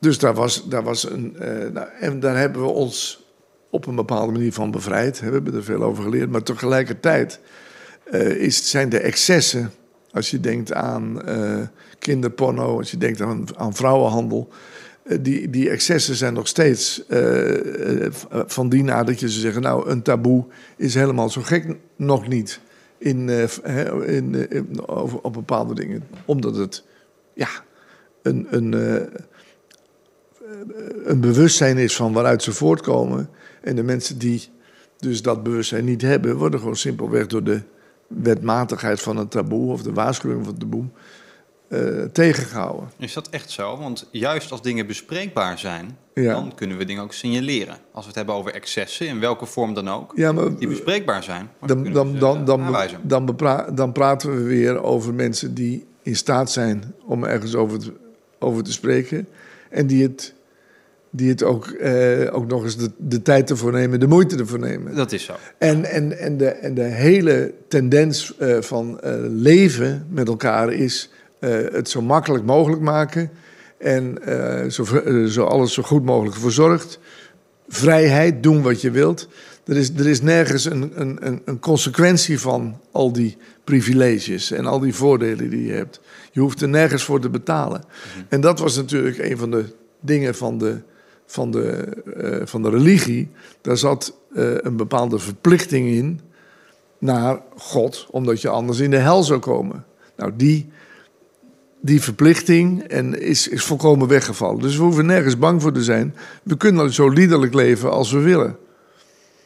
[0.00, 1.36] Dus daar was, daar was een.
[1.38, 3.24] eh, nou, en daar hebben we ons
[3.70, 5.20] op een bepaalde manier van bevrijd.
[5.20, 6.30] We hebben er veel over geleerd.
[6.30, 7.40] Maar tegelijkertijd
[8.04, 9.70] eh, is, zijn de excessen.
[10.12, 11.58] Als je denkt aan eh,
[11.98, 14.48] kinderporno, als je denkt aan, aan vrouwenhandel.
[15.20, 17.02] die, die excessen zijn nog steeds
[18.46, 19.62] van die na dat je ze zeggen...
[19.62, 20.44] nou, een taboe
[20.76, 22.60] is helemaal zo gek nog niet
[22.98, 23.28] in,
[24.04, 26.02] in, in- over, op bepaalde dingen.
[26.24, 26.84] Omdat het
[27.34, 27.48] ja,
[28.22, 28.74] een, een,
[31.04, 33.28] een bewustzijn is van waaruit ze voortkomen.
[33.62, 34.48] En de mensen die
[34.98, 36.36] dus dat bewustzijn niet hebben...
[36.36, 37.62] worden gewoon simpelweg door de
[38.06, 39.72] wetmatigheid van het taboe...
[39.72, 40.84] of de waarschuwing van het taboe
[41.68, 42.90] eh, tegengehouden.
[42.98, 43.76] Is dat echt zo?
[43.78, 46.32] Want juist als dingen bespreekbaar zijn, Ja.
[46.32, 47.76] dan kunnen we dingen ook signaleren.
[47.92, 51.22] Als we het hebben over excessen, in welke vorm dan ook, Ja, maar die bespreekbaar
[51.22, 51.48] zijn.
[51.66, 52.98] dan, dan, dan, dan, aanwijzen.
[53.02, 57.78] dan, bepra- dan praten we weer over mensen die in staat zijn om ergens over
[57.78, 57.92] te,
[58.38, 59.28] over te spreken.
[59.70, 60.34] En die het,
[61.10, 64.58] die het ook, eh, ook nog eens de, de tijd ervoor nemen, de moeite ervoor
[64.58, 64.94] nemen.
[64.94, 65.32] Dat is zo.
[65.58, 71.10] En, en, en, de, en de hele tendens eh, van eh, leven met elkaar is
[71.38, 73.30] eh, het zo makkelijk mogelijk maken.
[73.78, 74.18] En
[74.70, 74.84] zo,
[75.28, 76.98] zo alles zo goed mogelijk verzorgd.
[77.68, 79.28] Vrijheid, doen wat je wilt.
[79.64, 84.66] Er is, er is nergens een, een, een, een consequentie van al die privileges en
[84.66, 86.00] al die voordelen die je hebt.
[86.32, 87.84] Je hoeft er nergens voor te betalen.
[88.28, 89.64] En dat was natuurlijk een van de
[90.00, 90.80] dingen van de,
[91.26, 91.68] van de,
[92.16, 93.30] eh, van de religie.
[93.60, 96.20] Daar zat eh, een bepaalde verplichting in
[96.98, 99.84] naar God, omdat je anders in de hel zou komen.
[100.16, 100.70] Nou, die,
[101.80, 104.60] die verplichting en is, is volkomen weggevallen.
[104.60, 106.14] Dus we hoeven nergens bang voor te zijn.
[106.42, 108.56] We kunnen zo liederlijk leven als we willen.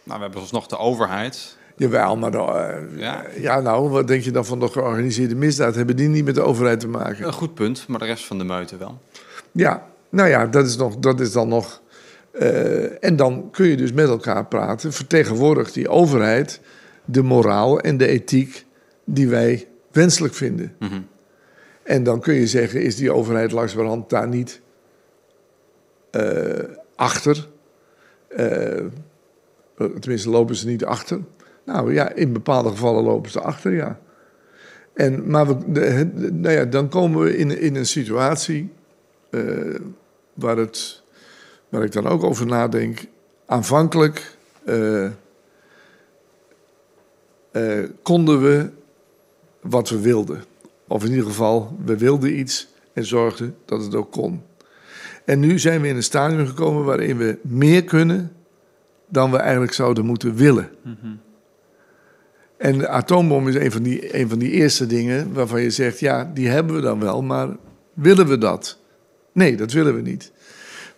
[0.02, 1.58] Nou, we hebben alsnog de overheid.
[1.76, 3.24] Jawel, maar dan, eh, Ja.
[3.40, 3.60] ja.
[3.60, 5.74] nou, wat denk je dan van de georganiseerde misdaad?
[5.74, 7.26] Hebben die niet met de overheid te maken?
[7.26, 9.00] Een goed punt, maar de rest van de meute wel.
[9.52, 11.82] Ja, nou ja, dat is, nog, dat is dan nog.
[12.32, 14.92] eh, en dan kun je dus met elkaar praten.
[14.92, 16.60] Vertegenwoordigt die overheid
[17.04, 18.64] de moraal en de ethiek
[19.04, 20.74] die wij wenselijk vinden.
[20.78, 21.00] Mhm.
[21.82, 24.60] En dan kun je zeggen: is die overheid langzamerhand daar niet
[26.10, 26.64] eh,
[26.96, 27.48] achter?
[28.28, 28.84] Eh,
[30.00, 31.20] tenminste, lopen ze niet achter?
[31.64, 34.00] Nou ja, in bepaalde gevallen lopen ze achter, ja.
[34.94, 38.72] En, maar we, de- de- nou ja, dan komen we in, in een situatie
[40.40, 41.02] waar, het,
[41.70, 43.06] ik dan ook over nadenk.
[43.46, 45.04] Aanvankelijk eh,
[47.50, 48.70] eh, konden we
[49.60, 50.44] wat we wilden.
[50.88, 54.42] Of in ieder geval, we wilden iets en zorgden dat het ook kon.
[55.24, 58.32] En nu zijn we in een stadium gekomen waarin we meer kunnen
[59.08, 60.68] dan we eigenlijk zouden moeten willen.
[62.56, 66.00] En de atoombom is een van, die, een van die eerste dingen waarvan je zegt:
[66.00, 67.48] ja, die hebben we dan wel, maar
[67.92, 68.78] willen we dat?
[69.32, 70.32] Nee, dat willen we niet.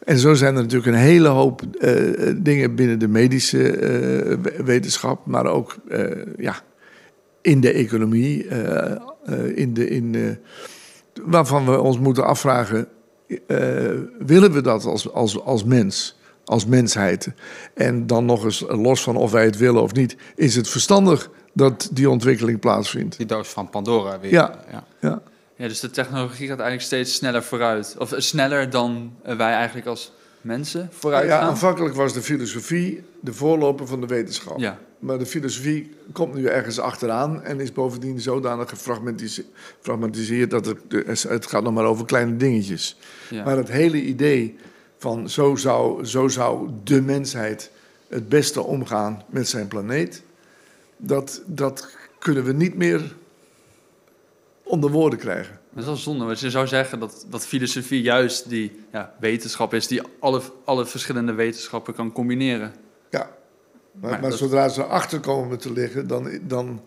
[0.05, 3.89] En zo zijn er natuurlijk een hele hoop eh, eh, dingen binnen de medische eh,
[4.43, 5.77] we- wetenschap, maar ook
[6.37, 6.55] ja,
[7.41, 8.47] in de economie,
[9.55, 10.39] in de, in,
[11.23, 12.89] waarvan we ons moeten afvragen:
[14.19, 17.29] willen we dat als, als, als mens, als mensheid?
[17.75, 21.31] En dan nog eens los van of wij het willen of niet, is het verstandig
[21.53, 23.17] dat die ontwikkeling plaatsvindt?
[23.17, 24.31] Die doos van Pandora weer.
[24.31, 24.65] Ja.
[24.71, 24.85] ja.
[25.01, 25.23] Ja.
[25.57, 27.95] Ja, dus de technologie gaat eigenlijk steeds sneller vooruit.
[27.99, 31.49] Of eh, sneller dan eh, wij eigenlijk als mensen vooruit ja, gaan.
[31.49, 34.59] aanvankelijk was de filosofie de voorloper van de wetenschap.
[34.59, 39.45] Ja, maar de filosofie komt nu ergens achteraan en is bovendien zodanig gefragmentise-
[39.79, 40.79] gefragmentiseerd dat het,
[41.29, 42.97] het gaat nog maar over kleine dingetjes.
[43.31, 43.45] Ja.
[43.45, 44.57] Maar het hele idee
[44.99, 47.71] van zo zou, zo zou de mensheid
[48.09, 50.23] het beste omgaan met zijn planeet,
[50.97, 53.15] dat, dat kunnen we niet meer
[54.65, 55.61] onder woorden krijgen.
[55.71, 59.75] Dat is wel zonde, want je zou zeggen dat, dat filosofie juist die ja, wetenschap
[59.75, 62.73] is die alle, alle verschillende wetenschappen kan combineren.
[63.11, 66.83] Ja, maar, Maar maar dat- zodra ze erachter komen te liggen, dan, dan,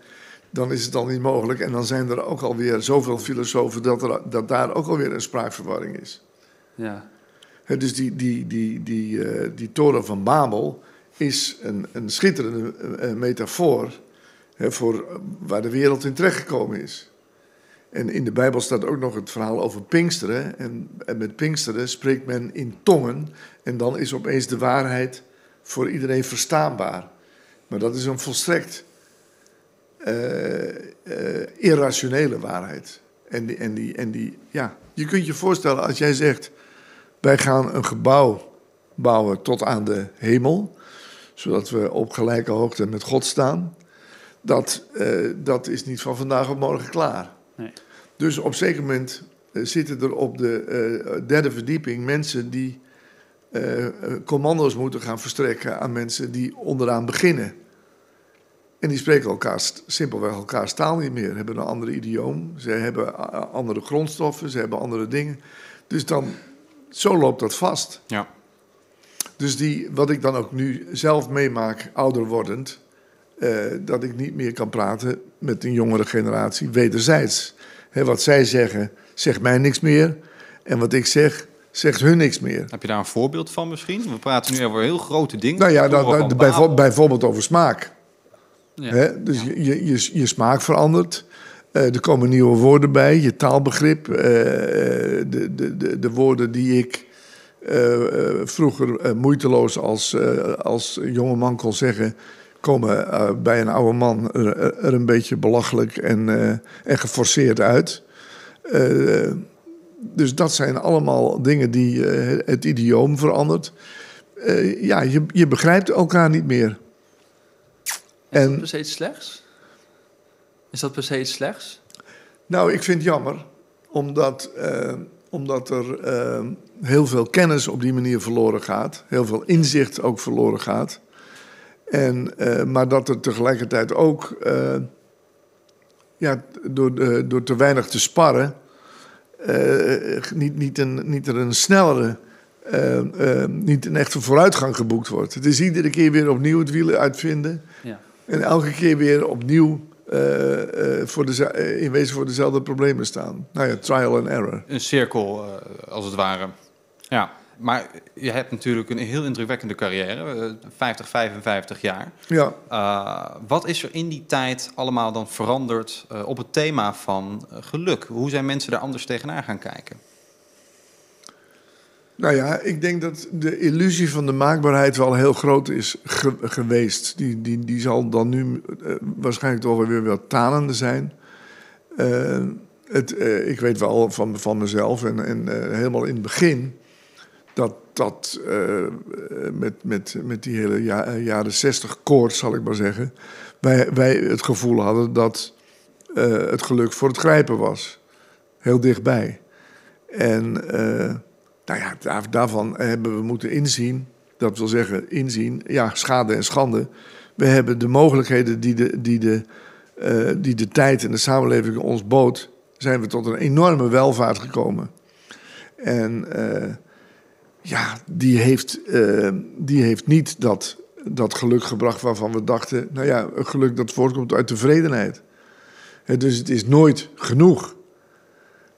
[0.49, 1.59] dan is het dan niet mogelijk.
[1.59, 5.21] En dan zijn er ook alweer zoveel filosofen dat, er, dat daar ook alweer een
[5.21, 6.23] spraakverwarring is.
[6.75, 7.09] Ja,
[7.63, 10.83] Hè, dus die, die, die, die, eh, die toren van Babel
[11.17, 13.91] is een, een schitterende eh, metafoor
[14.57, 17.11] voor waar de wereld in terechtgekomen is.
[17.89, 20.59] En in de Bijbel staat ook nog het verhaal over Pinksteren.
[20.59, 23.27] En, en met Pinksteren spreekt men in tongen.
[23.63, 25.23] En dan is opeens de waarheid
[25.61, 27.07] voor iedereen verstaanbaar.
[27.67, 28.83] Maar dat is een volstrekt
[29.97, 30.69] eh,
[31.03, 33.01] eh, irrationele waarheid.
[33.29, 36.51] En, die, en, die, en die, ja, je kunt je voorstellen als jij zegt:
[37.19, 38.53] wij gaan een gebouw
[38.95, 40.75] bouwen tot aan de hemel,
[41.33, 43.75] zodat we op gelijke hoogte met God staan.
[44.41, 47.34] Dat, eh, dat is niet van vandaag op morgen klaar.
[47.55, 47.71] Nee.
[48.17, 52.79] Dus op een zeker moment eh, zitten er op de eh, derde verdieping mensen die
[53.51, 53.85] eh,
[54.25, 57.53] commando's moeten gaan verstrekken aan mensen die onderaan beginnen.
[58.79, 63.17] En die spreken elkaar simpelweg elkaars taal niet meer, hebben een ander idioom, ze hebben
[63.51, 65.39] andere grondstoffen, ze hebben andere dingen.
[65.87, 66.25] Dus dan,
[66.89, 68.01] zo loopt dat vast.
[68.07, 68.27] Ja.
[69.37, 72.79] Dus die, wat ik dan ook nu zelf meemaak, ouder wordend,
[73.39, 73.49] eh,
[73.81, 77.55] dat ik niet meer kan praten met een jongere generatie, wederzijds.
[77.93, 80.17] Wat zij zeggen, zegt mij niks meer.
[80.63, 82.65] En wat ik zeg, zegt hun niks meer.
[82.69, 84.01] Heb je daar een voorbeeld van misschien?
[84.01, 85.59] We praten nu over heel grote dingen.
[85.59, 87.91] Nou ja, bijvoorbeeld over smaak.
[88.75, 89.11] ja.
[89.17, 91.25] Dus je, je, je, je smaak verandert.
[91.71, 94.09] Eh, er komen nieuwe woorden bij, je taalbegrip.
[94.09, 94.23] eh,
[95.27, 97.05] de, de, de, de woorden die ik
[98.43, 100.15] vroeger moeiteloos als,
[100.57, 102.15] als jonge man kon zeggen,
[102.65, 106.49] komen eh, bij een oude man er, er een beetje belachelijk en, eh,
[106.83, 108.01] en geforceerd uit.
[108.61, 109.31] Eh,
[109.99, 112.03] dus dat zijn allemaal dingen die
[112.45, 113.73] het idioom verandert.
[114.81, 116.77] Ja, je, je begrijpt elkaar niet meer.
[117.83, 117.99] Is
[118.29, 119.43] En- dat per se iets slechts?
[120.71, 121.81] Is dat per se iets slechts?
[122.45, 123.45] Nou, ik vind het jammer,
[123.91, 124.49] omdat,
[125.29, 125.99] omdat er
[126.81, 129.03] heel veel kennis op die manier verloren gaat.
[129.07, 130.99] Heel veel inzicht ook verloren gaat.
[131.85, 134.75] En, eh, maar dat er tegelijkertijd ook, eh,
[136.17, 138.55] ja, door, de- door te weinig te sparren,
[139.39, 142.17] eh, niet, niet, een, niet er een snellere,
[142.63, 145.33] eh, eh, niet een echte vooruitgang geboekt wordt.
[145.33, 147.61] Het is iedere keer weer opnieuw het wielen uitvinden.
[147.83, 147.99] Ja.
[148.25, 153.47] En elke keer weer opnieuw eh, eh, voor eh, in wezen voor dezelfde problemen staan.
[153.53, 154.63] Nou ja, trial and error.
[154.67, 156.47] Een cirkel, eh, als het ware.
[157.01, 160.45] Ja, maar je hebt natuurlijk een heel indrukwekkende carrière.
[160.45, 162.11] eh, 50, 55 jaar.
[162.27, 166.93] Ja, Uh, wat is er in die tijd allemaal dan veranderd eh, op het thema
[166.93, 168.03] van eh, geluk?
[168.03, 169.97] Hoe zijn mensen daar anders tegenaan gaan kijken?
[172.17, 176.37] nou ja, ik denk dat de illusie van de maakbaarheid wel heel groot is ge-
[176.41, 177.17] geweest.
[177.17, 181.13] Die, die, die zal dan nu eh, waarschijnlijk toch weer wat tanende zijn.
[181.97, 182.43] Eh,
[182.85, 186.77] het, eh, ik weet wel van, van mezelf en, en eh, helemaal in het begin
[187.55, 188.85] dat dat eh,
[189.53, 193.13] met, met, met die hele eh, jaren zestig koorts, zal ik maar zeggen,
[193.59, 195.53] wij, wij het gevoel hadden dat
[196.15, 198.03] eh, het geluk voor het grijpen was.
[198.59, 199.41] Heel dichtbij.
[200.09, 200.51] En
[201.65, 206.43] nou ja, daar, daarvan hebben we moeten inzien, dat wil zeggen inzien, ja, schade en
[206.43, 206.87] schande.
[207.35, 209.41] We hebben de mogelijkheden die de, die de,
[210.37, 214.89] die de tijd en de samenleving ons bood, zijn we tot een enorme welvaart gekomen.
[215.75, 216.27] En
[217.67, 223.05] ja, die heeft, eh, die heeft niet dat, dat geluk gebracht waarvan we dachten, nou
[223.07, 225.21] ja, een geluk dat voortkomt uit tevredenheid.
[226.17, 227.75] Dus het is nooit genoeg.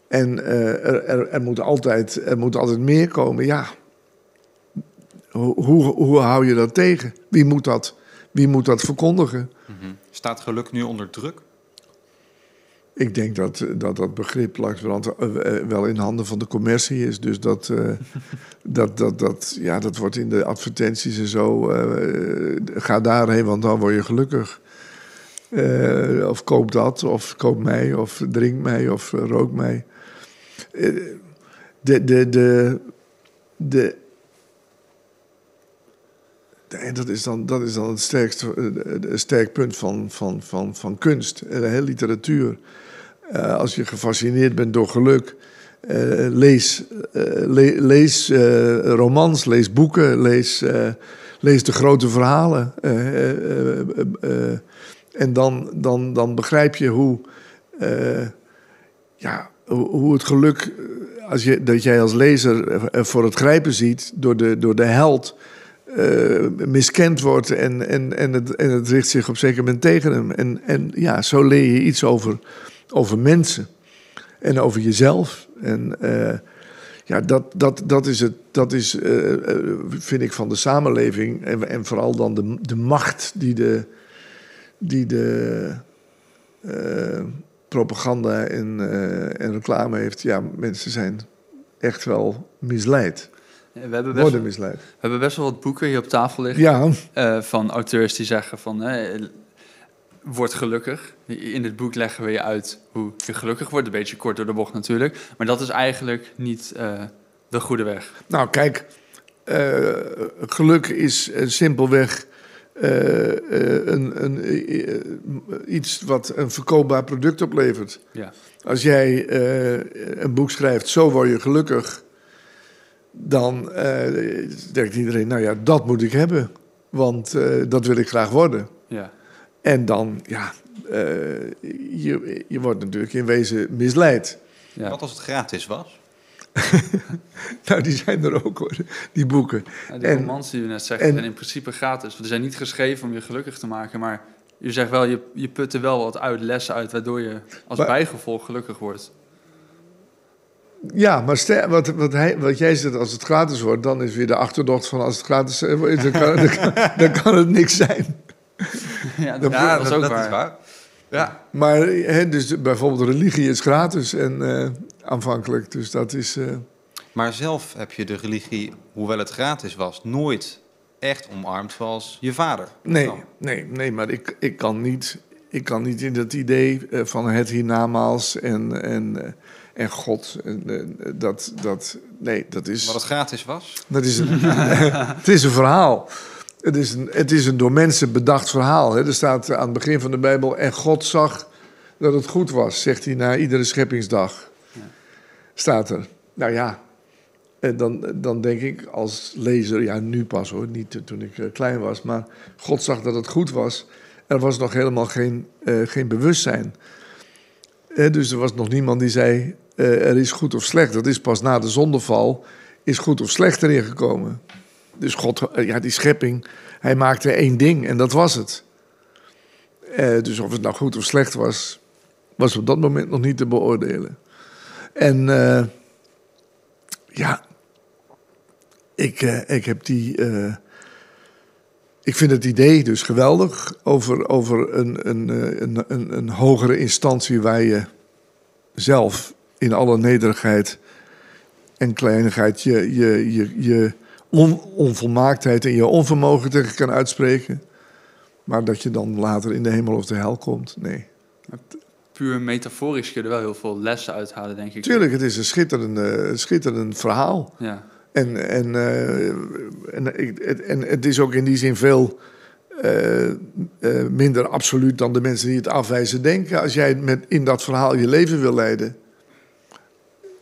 [0.08, 3.46] En eh, er, er, er, moet altijd, er moet altijd meer komen.
[3.46, 3.68] Ja,
[5.32, 7.14] hoe, hoe, hou je dat tegen?
[7.30, 7.96] Wie moet dat,
[8.32, 9.52] wie moet dat verkondigen?
[10.12, 11.42] Staat geluk nu onder druk?
[12.98, 17.20] Ik denk dat dat, dat begrip langzamerhand eh, wel in handen van de commercie is.
[17.20, 17.90] Dus dat, eh,
[18.64, 21.70] dat, dat, dat, ja, dat wordt in de advertenties en zo.
[21.72, 24.62] eh, ga daarheen, want dan word je gelukkig.
[25.50, 29.86] Eh, of koop dat, of koop mij, of drink mij, of eh, rook mij.
[30.72, 30.96] Eh,
[31.82, 32.80] de, de, de,
[33.58, 33.96] de,
[36.70, 40.42] Nee, dat is dan, dat is dan het sterkste, eh, het sterk punt van, van,
[40.42, 42.58] van, van kunst en uh, literatuur.
[43.36, 45.36] Uh, als je gefascineerd bent door geluk,
[45.90, 45.96] uh,
[46.30, 48.32] lees, le lees
[48.84, 50.64] romans, lees boeken, lees,
[51.40, 52.74] lees de grote verhalen.
[55.12, 57.20] en dan, dan, dan begrijp je hoe,
[59.16, 60.72] ja, hoe, het geluk,
[61.30, 65.36] als je, dat jij als lezer voor het grijpen ziet door de, door de held
[66.66, 70.32] miskend wordt en, en, en, het, en het richt zich op zeker moment tegen hem.
[70.32, 72.40] En, en ja, zo leer je iets over,
[72.90, 73.68] over mensen
[74.40, 75.48] en over jezelf.
[75.62, 76.34] En uh,
[77.06, 79.34] ja, dat, dat, dat is, het, dat is uh,
[79.90, 81.46] vind ik, van de samenleving.
[81.46, 83.86] En, en vooral dan de, de macht die de,
[84.78, 85.74] die de
[87.68, 88.80] propaganda en,
[89.38, 90.22] en reclame heeft.
[90.22, 91.20] Ja, mensen zijn
[91.80, 93.30] echt wel misleid.
[93.74, 94.76] We hebben, best, worden misleid.
[94.76, 96.64] we hebben best wel wat boeken hier op tafel liggen.
[97.14, 97.42] Ja.
[97.42, 98.82] Van auteurs die zeggen van...
[100.24, 101.16] Eh, word gelukkig.
[101.26, 103.86] In dit boek leggen we je uit hoe je gelukkig wordt.
[103.86, 105.18] Een beetje kort door de bocht natuurlijk.
[105.38, 107.04] Maar dat is eigenlijk niet uh,
[107.50, 108.12] de goede weg.
[108.28, 108.86] Nou, kijk.
[110.42, 112.26] geluk is simpelweg...
[112.74, 118.00] een, een, iets wat een verkoopbaar product oplevert.
[118.12, 118.34] Ja.
[118.64, 119.32] Als jij
[120.22, 122.04] een boek schrijft, zo word je gelukkig
[123.20, 126.52] dan uh, denkt iedereen, nou ja, dat moet ik hebben.
[126.90, 128.68] Want uh, dat wil ik graag worden.
[128.88, 129.12] Ja.
[129.68, 130.54] En dan, ja,
[130.86, 130.94] uh,
[131.92, 134.38] je, je wordt natuurlijk in wezen misleid.
[134.74, 134.90] Ja.
[134.90, 136.00] Wat als het gratis was?
[137.66, 138.76] nou, die zijn er ook hoor,
[139.12, 139.64] die boeken.
[139.90, 142.16] Ja, die en, romans die u net zegt, zijn in principe gratis.
[142.16, 144.22] Ze zijn niet geschreven om je gelukkig te maken, maar
[144.58, 147.78] je zegt wel, je, je put er wel wat uit, lessen uit, waardoor je als
[147.78, 149.12] maar, bijgevolg gelukkig wordt.
[150.94, 154.16] Ja, maar stel, wat, wat, hij, wat jij zegt, als het gratis wordt, dan is
[154.16, 157.50] weer de achterdocht van als het gratis is, dan kan, dan kan, dan kan het
[157.50, 158.26] niks zijn.
[159.18, 160.24] Ja, dat, ja, dat is ook dat waar.
[160.24, 160.56] Is waar.
[161.10, 161.42] Ja.
[161.52, 164.70] Maar hè, dus bijvoorbeeld religie is gratis en uh,
[165.04, 166.38] aanvankelijk, dus dat is...
[166.38, 166.56] Uh...
[167.12, 170.60] Maar zelf heb je de religie, hoewel het gratis was, nooit
[171.00, 172.68] echt omarmd zoals je vader.
[172.84, 177.06] Nee, nee, nee, maar ik, ik, kan niet, ik kan niet in dat idee uh,
[177.06, 178.82] van het hiernamaals en...
[178.82, 179.36] en
[179.78, 180.36] en God.
[181.16, 182.86] Dat, dat, nee, dat is.
[182.86, 183.74] Wat het gratis was?
[183.88, 184.40] Dat is een,
[185.22, 186.10] het is een verhaal.
[186.60, 188.94] Het is een, het is een door mensen bedacht verhaal.
[188.94, 189.06] Hè.
[189.06, 190.58] Er staat aan het begin van de Bijbel.
[190.58, 191.50] En God zag
[191.98, 194.50] dat het goed was, zegt hij na iedere scheppingsdag.
[194.72, 194.82] Ja.
[195.54, 196.08] Staat er.
[196.34, 196.82] Nou ja,
[197.60, 201.46] en dan, dan denk ik als lezer, ja, nu pas hoor, niet toen ik eh,
[201.54, 202.26] klein was, maar
[202.58, 203.88] God zag dat het goed was.
[204.28, 206.76] Er was nog helemaal geen, uh, geen bewustzijn.
[207.96, 210.94] Uh, dus er was nog niemand die zei: uh, er is goed of slecht.
[210.94, 212.46] Dat is pas na de zondeval,
[212.84, 214.42] is goed of slecht erin gekomen.
[215.00, 216.46] Dus God, uh, ja, die schepping,
[216.80, 218.64] hij maakte één ding en dat was het.
[219.98, 221.80] Uh, dus of het nou goed of slecht was,
[222.36, 224.18] was op dat moment nog niet te beoordelen.
[224.94, 225.26] En
[227.08, 227.46] ja,
[228.96, 230.16] ik, ik heb die.
[232.04, 235.30] ik vind het idee dus geweldig over, over een, een,
[235.62, 237.86] een, een, een hogere instantie waar je
[238.76, 240.80] zelf in alle nederigheid
[241.78, 243.94] en kleinigheid je, je, je, je
[244.30, 247.62] on, onvolmaaktheid en je onvermogen tegen kan uitspreken.
[248.44, 251.06] Maar dat je dan later in de hemel of de hel komt, nee.
[252.12, 254.84] Puur metaforisch kun je er wel heel veel lessen uithalen, denk ik.
[254.84, 257.54] Tuurlijk, het is een schitterend, schitterend verhaal.
[257.58, 257.86] Ja.
[258.12, 259.28] En, en, uh,
[259.94, 262.20] en, en, het is ook in die zin veel
[262.84, 263.32] uh,
[264.10, 266.62] minder absoluut dan de mensen die het afwijzen denken.
[266.62, 268.96] Als jij met, in dat verhaal je leven wil leiden,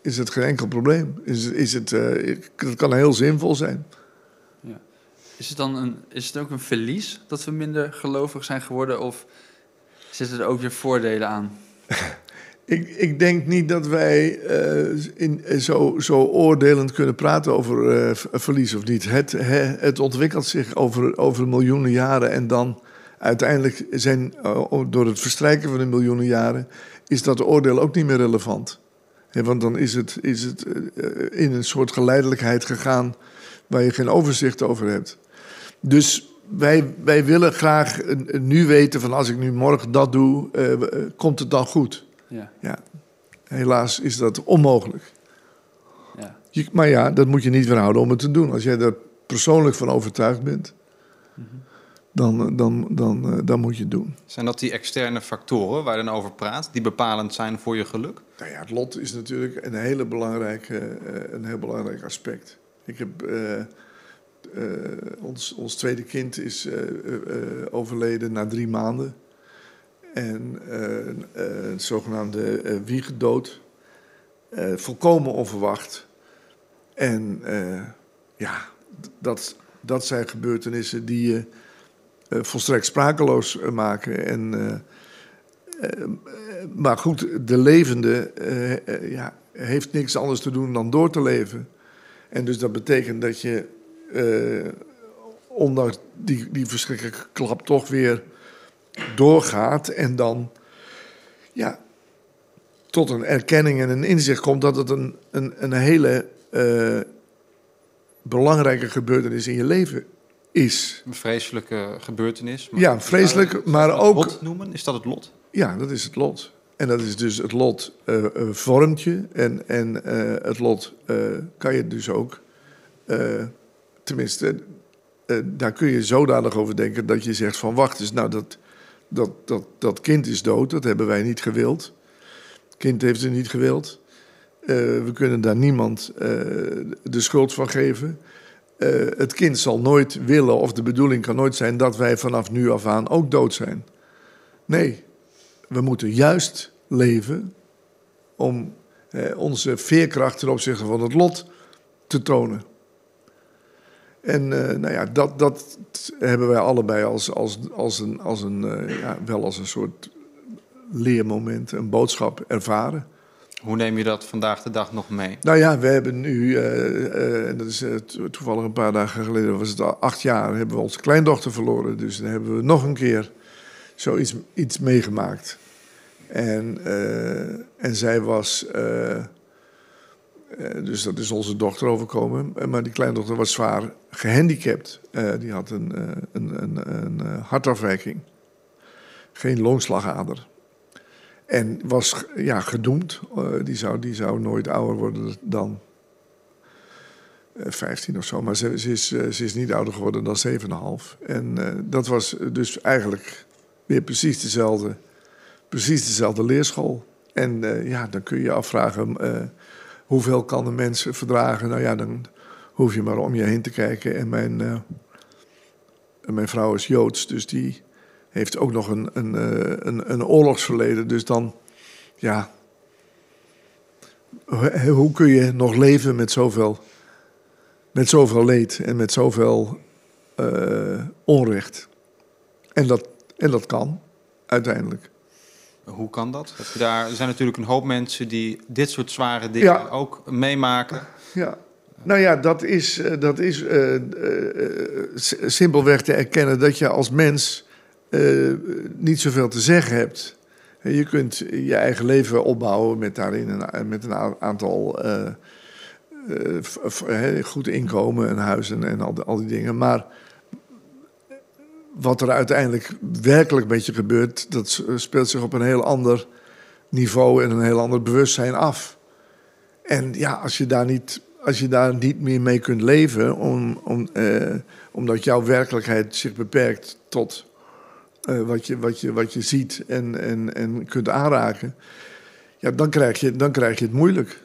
[0.06, 1.16] is het geen enkel probleem.
[1.24, 3.86] Is, is het, uh, het kan heel zinvol zijn.
[4.60, 4.80] Ja.
[5.38, 9.00] Is, het dan een, is het ook een verlies dat we minder gelovig zijn geworden?
[9.00, 9.26] Of
[10.10, 11.52] zitten er ook weer voordelen aan?
[12.66, 18.16] ik, ik denk niet dat wij uh, in, zo, zo oordelend kunnen praten over uh,
[18.32, 19.10] verlies of niet.
[19.10, 19.32] Het,
[19.80, 22.82] het ontwikkelt zich over, over miljoenen jaren en dan
[23.18, 24.34] uiteindelijk zijn,
[24.90, 26.68] door het verstrijken van de miljoenen jaren,
[27.08, 28.84] is dat oordeel ook niet meer relevant
[29.44, 33.16] want dan is het, is het eh, in een soort geleidelijkheid gegaan
[33.68, 35.18] waar je geen overzicht over hebt.
[35.80, 38.00] Dus wij, wij willen graag
[38.32, 42.06] nu weten van als ik nu morgen dat doe, uh, komt het dan goed?
[42.28, 42.52] Ja.
[42.62, 42.78] ja.
[43.44, 45.12] Helaas is dat onmogelijk.
[46.18, 46.36] Ja.
[46.50, 48.52] Je, maar ja, dat moet je niet verhouden om het te doen.
[48.52, 50.74] Als jij er persoonlijk van overtuigd bent.
[51.34, 51.64] Mm -hmm
[52.16, 54.16] dan, dan, dan, eh, dan moet je het doen.
[54.26, 57.86] Zijn dat die externe factoren waar je dan over praat, die bepalend zijn voor je
[57.86, 58.22] geluk?
[58.38, 62.58] Nou ja, het lot is natuurlijk een, hele belangrijke, eh, een heel belangrijk aspect.
[62.86, 63.66] Ik heb uh, eh,
[65.22, 66.68] ons, ons tweede kind is
[67.72, 69.16] overleden na drie maanden.
[70.14, 70.60] En
[71.34, 73.62] een zogenaamde wiegedood.
[74.50, 76.08] Eh, volkomen onverwacht.
[76.94, 77.42] En
[78.38, 78.62] ja,
[79.20, 81.46] dat, dat zijn gebeurtenissen die je
[82.30, 84.26] volstrekt sprakeloos eh, maken.
[84.26, 84.54] En,
[85.80, 86.08] eh, eh,
[86.76, 91.22] maar goed, de levende eh, eh, ja, heeft niks anders te doen dan door te
[91.22, 91.68] leven.
[92.30, 93.66] En dus dat betekent dat je,
[94.14, 94.72] eh,
[95.48, 98.24] ondanks die, die verschrikkelijke klap, toch weer
[99.16, 99.88] doorgaat.
[99.88, 100.52] En dan
[101.54, 101.80] ja,
[102.90, 107.00] tot een erkenning en een inzicht komt dat het een, een, een hele eh,
[108.22, 110.06] belangrijke gebeurtenis in je leven
[110.56, 111.04] is.
[111.06, 112.70] Een vreselijke gebeurtenis.
[112.76, 114.74] Ja, vreselijk, maar ook- lot noemen?
[114.74, 115.32] Is dat het lot?
[115.52, 116.52] Ja, dat is het lot.
[116.76, 119.24] En dat is dus het lot eh, vormt je.
[119.32, 120.94] En, en eh, het lot
[121.58, 122.42] kan je dus ook,
[124.04, 124.56] tenminste,
[125.44, 128.58] daar kun je zodanig over denken dat je zegt van wacht eens, nou dat,
[129.08, 131.94] dat, dat, dat kind is dood, dat hebben wij niet gewild.
[132.66, 134.00] Het kind heeft het niet gewild.
[134.66, 136.12] We kunnen daar niemand
[137.04, 138.20] de schuld van geven.
[138.78, 142.52] Eh, het kind zal nooit willen, of de bedoeling kan nooit zijn dat wij vanaf
[142.52, 143.86] nu af aan ook dood zijn.
[144.66, 145.04] Nee,
[145.68, 147.54] we moeten juist leven
[148.36, 148.74] om
[149.10, 151.46] eh, onze veerkracht ten opzichte van het lot
[152.08, 152.62] te tonen.
[154.22, 155.80] En eh, nou ja, dat, dat
[156.20, 160.10] hebben wij allebei als, als, als een, als een ja, wel als een soort
[160.92, 163.08] leermoment, een boodschap ervaren.
[163.62, 165.38] Hoe neem je dat vandaag de dag nog mee?
[165.42, 169.24] Nou ja, we hebben nu, eh, eh, dat is eh, to- toevallig een paar dagen
[169.24, 171.98] geleden, was het al acht jaar, hebben we onze kleindochter verloren.
[171.98, 173.32] Dus dan hebben we nog een keer
[173.96, 175.58] zoiets iets meegemaakt.
[176.28, 176.78] En,
[177.78, 178.66] en zij was,
[180.84, 185.00] dus dat is onze dochter overkomen, maar die kleindochter was zwaar gehandicapt.
[185.12, 185.92] Eh, die had een,
[186.32, 188.20] een, een, een hartafwijking,
[189.34, 190.48] geen longslagader.
[191.46, 193.20] En was ja, gedoemd.
[193.36, 195.80] Eh, die, zou, die zou nooit ouder worden dan
[197.54, 198.42] eh, 15 of zo.
[198.42, 201.18] Maar ze, ze, is, eh, ze is niet ouder geworden dan 7,5.
[201.26, 203.46] En eh, dat was dus eigenlijk
[203.86, 204.96] weer precies dezelfde,
[205.70, 207.06] precies dezelfde leerschool.
[207.34, 209.18] En eh, ja, dan kun je je afvragen...
[209.18, 209.42] eh,
[210.06, 211.70] hoeveel kan een mens verdragen?
[211.70, 212.26] Nou ja, dan
[212.74, 214.16] hoef je maar om je heen te kijken.
[214.16, 214.80] En mijn, eh,
[216.26, 217.82] mijn vrouw is Joods, dus die
[218.36, 221.08] heeft ook nog een, een, eh, een, een oorlogsverleden.
[221.08, 221.56] Dus dan,
[222.16, 222.52] ja.
[224.88, 226.80] Hoe, kun je nog leven met zoveel,
[227.92, 229.80] met zoveel leed en met zoveel
[230.36, 231.88] eh, onrecht?
[232.74, 233.08] En dat,
[233.38, 234.02] en dat kan,
[234.46, 235.10] uiteindelijk.
[235.84, 236.54] Hoe kan dat?
[236.58, 239.88] Heb je daar, er zijn natuurlijk een hoop mensen die dit soort zware dingen Ja.
[239.90, 241.02] ook meemaken.
[241.34, 241.58] Ja.
[242.04, 243.64] Nou ja, dat is, eh, dat is
[245.46, 247.65] simpelweg te erkennen dat je als mens
[248.16, 248.54] eh,
[248.96, 250.38] niet zoveel te zeggen hebt.
[250.82, 255.28] Je kunt je eigen leven opbouwen met daarin een, met een aantal eh,
[257.08, 259.78] eh, goed inkomen, een huis en, en al, die, al die dingen.
[259.78, 260.06] Maar
[261.94, 262.90] wat er uiteindelijk
[263.22, 266.28] werkelijk met je gebeurt, dat speelt zich op een heel ander
[266.90, 268.98] niveau en een heel ander bewustzijn af.
[269.84, 273.82] En ja, als je daar niet, als je daar niet meer mee kunt leven, om,
[273.84, 274.56] om, eh,
[274.92, 277.46] omdat jouw werkelijkheid zich beperkt tot
[278.26, 281.76] eh, wat, je, wat, je, wat je ziet en, en, en kunt aanraken,
[282.58, 284.44] ja, dan, krijg je, dan krijg je het moeilijk.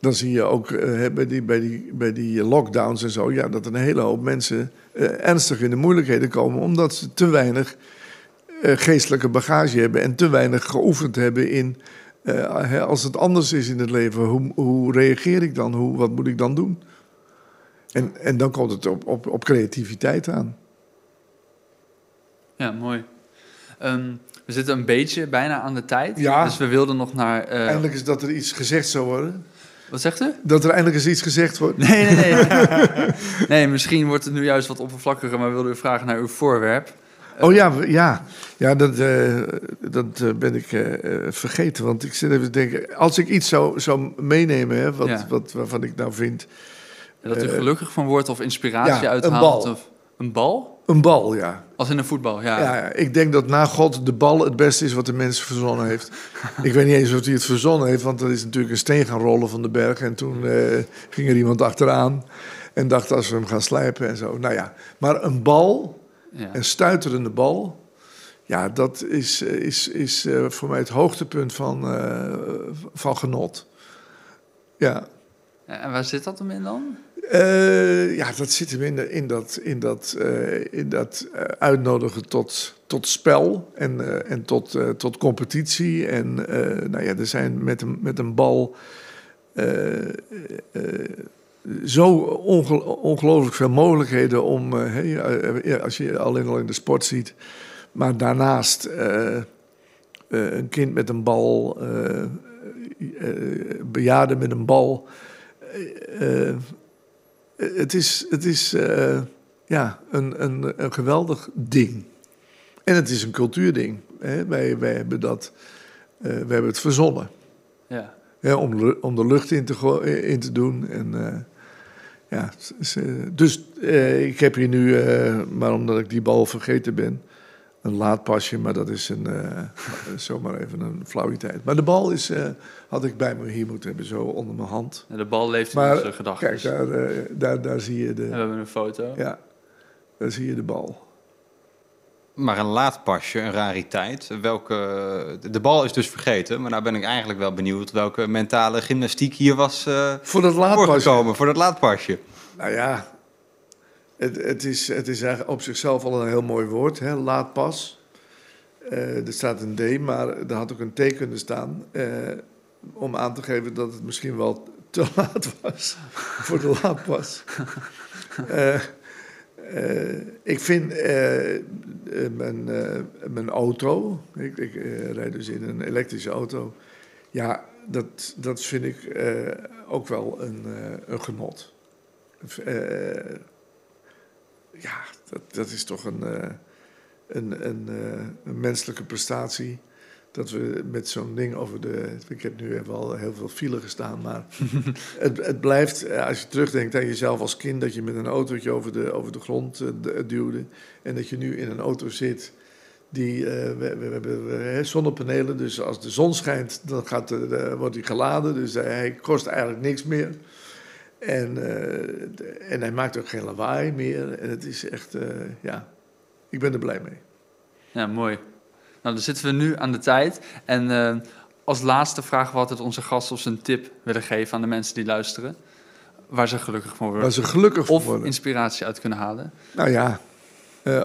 [0.00, 3.48] Dan zie je ook eh, bij, die, bij, die, bij die lockdowns en zo, ja,
[3.48, 7.76] dat een hele hoop mensen eh, ernstig in de moeilijkheden komen, omdat ze te weinig
[8.62, 11.76] eh, geestelijke bagage hebben en te weinig geoefend hebben in
[12.26, 15.74] eh, als het anders is in het leven, hoe, hoe reageer ik dan?
[15.74, 16.82] Hoe, wat moet ik dan doen?
[17.92, 20.56] En, en dan komt het op, op, op creativiteit aan.
[22.56, 23.04] Ja, mooi.
[23.78, 24.12] Ehm,
[24.44, 26.18] we zitten een beetje bijna aan de tijd.
[26.18, 26.44] Ja.
[26.44, 27.44] Dus we wilden nog naar...
[27.44, 29.44] eh, Eindelijk is dat er iets gezegd zou worden.
[29.90, 30.32] Wat zegt u?
[30.42, 31.76] Dat er eindelijk eens iets gezegd wordt.
[31.78, 33.08] Nee, nee, nee.
[33.48, 36.28] nee, misschien wordt het nu juist wat oppervlakkiger, maar we wilden u vragen naar uw
[36.28, 36.92] voorwerp.
[37.40, 38.22] Oh ja, ja.
[38.56, 39.42] ja dat, eh,
[39.80, 40.66] dat eh, ben ik
[41.28, 41.84] vergeten.
[41.84, 45.26] Want ik zit even te denken, als ik iets zou, zou meenemen, hè, wat, Ja.
[45.28, 46.46] wat, waarvan ik nou vind.
[47.22, 49.40] Dat u gelukkig van wordt of inspiratie ja, een uithaalt.
[49.64, 49.72] bal.
[49.72, 49.88] Of
[50.18, 50.82] een bal?
[50.86, 51.64] Een bal, ja.
[51.76, 52.58] Als in een voetbal, ja.
[52.60, 55.86] Ja, ik denk dat na God de bal het beste is wat de mens verzonnen
[55.86, 56.10] heeft.
[56.62, 59.06] ik weet niet eens of hij het verzonnen heeft, want er is natuurlijk een steen
[59.06, 60.00] gaan rollen van de berg.
[60.00, 60.78] En toen eh,
[61.10, 62.24] ging er iemand achteraan
[62.74, 64.38] en dacht als we hem gaan slijpen en zo.
[64.38, 66.00] Nou ja, maar een bal,
[66.32, 66.50] Ja.
[66.52, 67.84] een stuiterende bal,
[68.42, 71.98] ja, dat is, eh, is, is eh, voor mij het hoogtepunt van,
[72.94, 73.66] van genot.
[74.78, 75.06] Ja,
[75.66, 76.96] En waar zit dat hem in dan?
[77.30, 81.40] Eh, ja, dat zit hem in, de- in dat, in dat, eh, in dat eh,
[81.58, 86.06] uitnodigen tot, tot spel en, en tot, tot competitie.
[86.06, 86.34] En
[86.90, 88.76] nou ja, er zijn met een, met een bal
[91.84, 92.08] zo
[92.44, 94.72] onge- ongelooflijk veel mogelijkheden om,
[95.82, 97.34] als je alleen al in de sport ziet,
[97.92, 98.88] maar daarnaast
[100.28, 101.78] een kind met een bal,
[103.84, 105.08] bejaarden met een bal.
[106.18, 106.54] eh,
[107.56, 109.20] het is, het is eh,
[109.66, 112.04] ja, een, een, een geweldig ding.
[112.84, 113.98] En het is een cultuurding.
[114.18, 114.46] Hè?
[114.46, 115.52] Wij, wij hebben dat,
[116.18, 117.28] eh, we hebben het verzonnen.
[117.88, 118.14] Ja.
[118.56, 120.88] Om, om de lucht in te, in te doen.
[120.88, 121.34] En, eh,
[122.30, 122.52] ja,
[123.32, 123.62] dus
[124.20, 124.96] ik heb hier nu,
[125.52, 127.22] maar omdat ik die bal vergeten ben,
[127.86, 129.62] een laadpasje, maar dat is een, eh,
[130.16, 131.64] zomaar even een flauwiteit.
[131.64, 132.48] Maar de bal is, eh,
[132.88, 135.06] had ik bij me hier moeten hebben, zo onder mijn hand.
[135.08, 136.48] En de bal leeft in Maar onze gedachten.
[136.48, 139.12] kijk, daar, eh, daar, daar zie je En we de, hebben een foto.
[139.16, 139.38] ja,
[140.18, 141.04] daar zie je de bal.
[142.34, 144.30] Maar een laadpasje, een rariteit.
[144.40, 148.82] Welke, de bal is dus vergeten, maar nou ben ik eigenlijk wel benieuwd welke mentale
[148.82, 150.86] gymnastiek hier was eh Voor dat laadpasje.
[150.86, 152.18] voorgekomen voor dat laadpasje.
[152.56, 153.06] Nou ja,
[154.16, 157.14] het, het, is, het is eigenlijk op zichzelf al een heel mooi woord, hè?
[157.14, 158.04] laadpas.
[158.90, 161.84] Eh er staat een D, maar er had ook een T kunnen staan.
[161.90, 162.32] eh,
[162.92, 167.44] om aan te geven dat het misschien wel te laat was voor de laadpas.
[168.48, 168.80] Eh,
[170.42, 170.92] ik vind
[172.36, 172.64] mijn,
[173.28, 174.74] mijn auto, ik, ik
[175.12, 176.74] rijd dus in een elektrische auto.
[177.30, 179.16] Ja, dat, dat vind ik
[179.88, 180.64] ook wel een,
[181.06, 181.74] een genot.
[184.80, 185.00] Ja,
[185.30, 186.50] dat, dat is toch een, eh,
[187.28, 189.78] een, een, eh, een menselijke prestatie.
[190.32, 192.16] Dat we met zo'n ding over de.
[192.28, 194.44] Ik heb nu wel heel veel file gestaan, maar
[195.18, 196.02] het, het blijft.
[196.04, 199.12] eh, Als je terugdenkt aan jezelf als kind, dat je met een autootje over de,
[199.12, 199.82] over de grond
[200.26, 200.64] duwde.
[201.02, 202.52] En dat je nu in een auto zit.
[203.10, 207.94] Die, we, we, hebben zonnepanelen, dus als de zon schijnt, dan gaat de, de- wordt
[207.94, 208.54] hij geladen.
[208.54, 210.34] Dus hij kost eigenlijk niks meer.
[211.18, 214.32] En, eh, en hij maakt ook geen lawaai meer.
[214.32, 215.28] En het is echt, eh,
[215.60, 215.88] ja,
[216.48, 217.18] ik ben er blij mee.
[217.92, 218.34] Ja, mooi.
[219.02, 220.40] Nou, dan zitten we nu aan de tijd.
[220.64, 221.16] En eh,
[221.64, 224.66] als laatste vragen we altijd onze gasten of ze een tip willen geven aan de
[224.66, 225.56] mensen die luisteren.
[226.28, 227.22] Waar ze gelukkig van worden.
[227.22, 228.26] Waar ze gelukkig van of worden.
[228.26, 229.52] inspiratie uit kunnen halen.
[229.72, 230.20] Nou ja,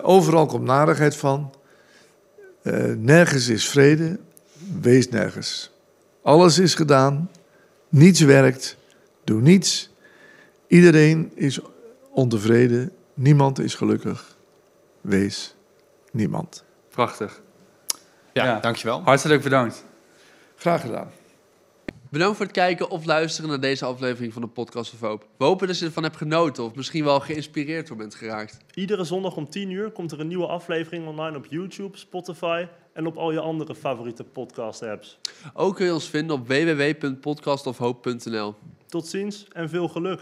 [0.01, 1.53] overal komt narigheid van.
[2.97, 4.19] Nergens is vrede,
[4.81, 5.71] wees nergens.
[6.21, 7.29] Alles is gedaan,
[7.89, 8.77] niets werkt,
[9.23, 9.90] doe niets.
[10.71, 11.59] Iedereen is
[12.11, 14.37] ontevreden, niemand is gelukkig.
[15.01, 15.55] Wees
[16.11, 16.63] niemand.
[16.89, 17.41] Prachtig.
[18.33, 18.59] Ja, Ja.
[18.59, 19.01] dankjewel.
[19.01, 19.85] Hartelijk bedankt.
[20.55, 21.11] Graag gedaan.
[22.09, 25.27] Bedankt voor het kijken of luisteren naar deze aflevering van de Podcast of Hoop.
[25.37, 28.57] We hopen dat je ervan hebt genoten of misschien wel geïnspireerd door bent geraakt.
[28.73, 33.05] Iedere zondag om 10 uur komt er een nieuwe aflevering online op YouTube, Spotify en
[33.05, 35.19] op al je andere favoriete podcast-apps.
[35.53, 38.55] Ook kun je ons vinden op www.podcastofhoop.nl.
[38.87, 40.21] Tot ziens en veel geluk!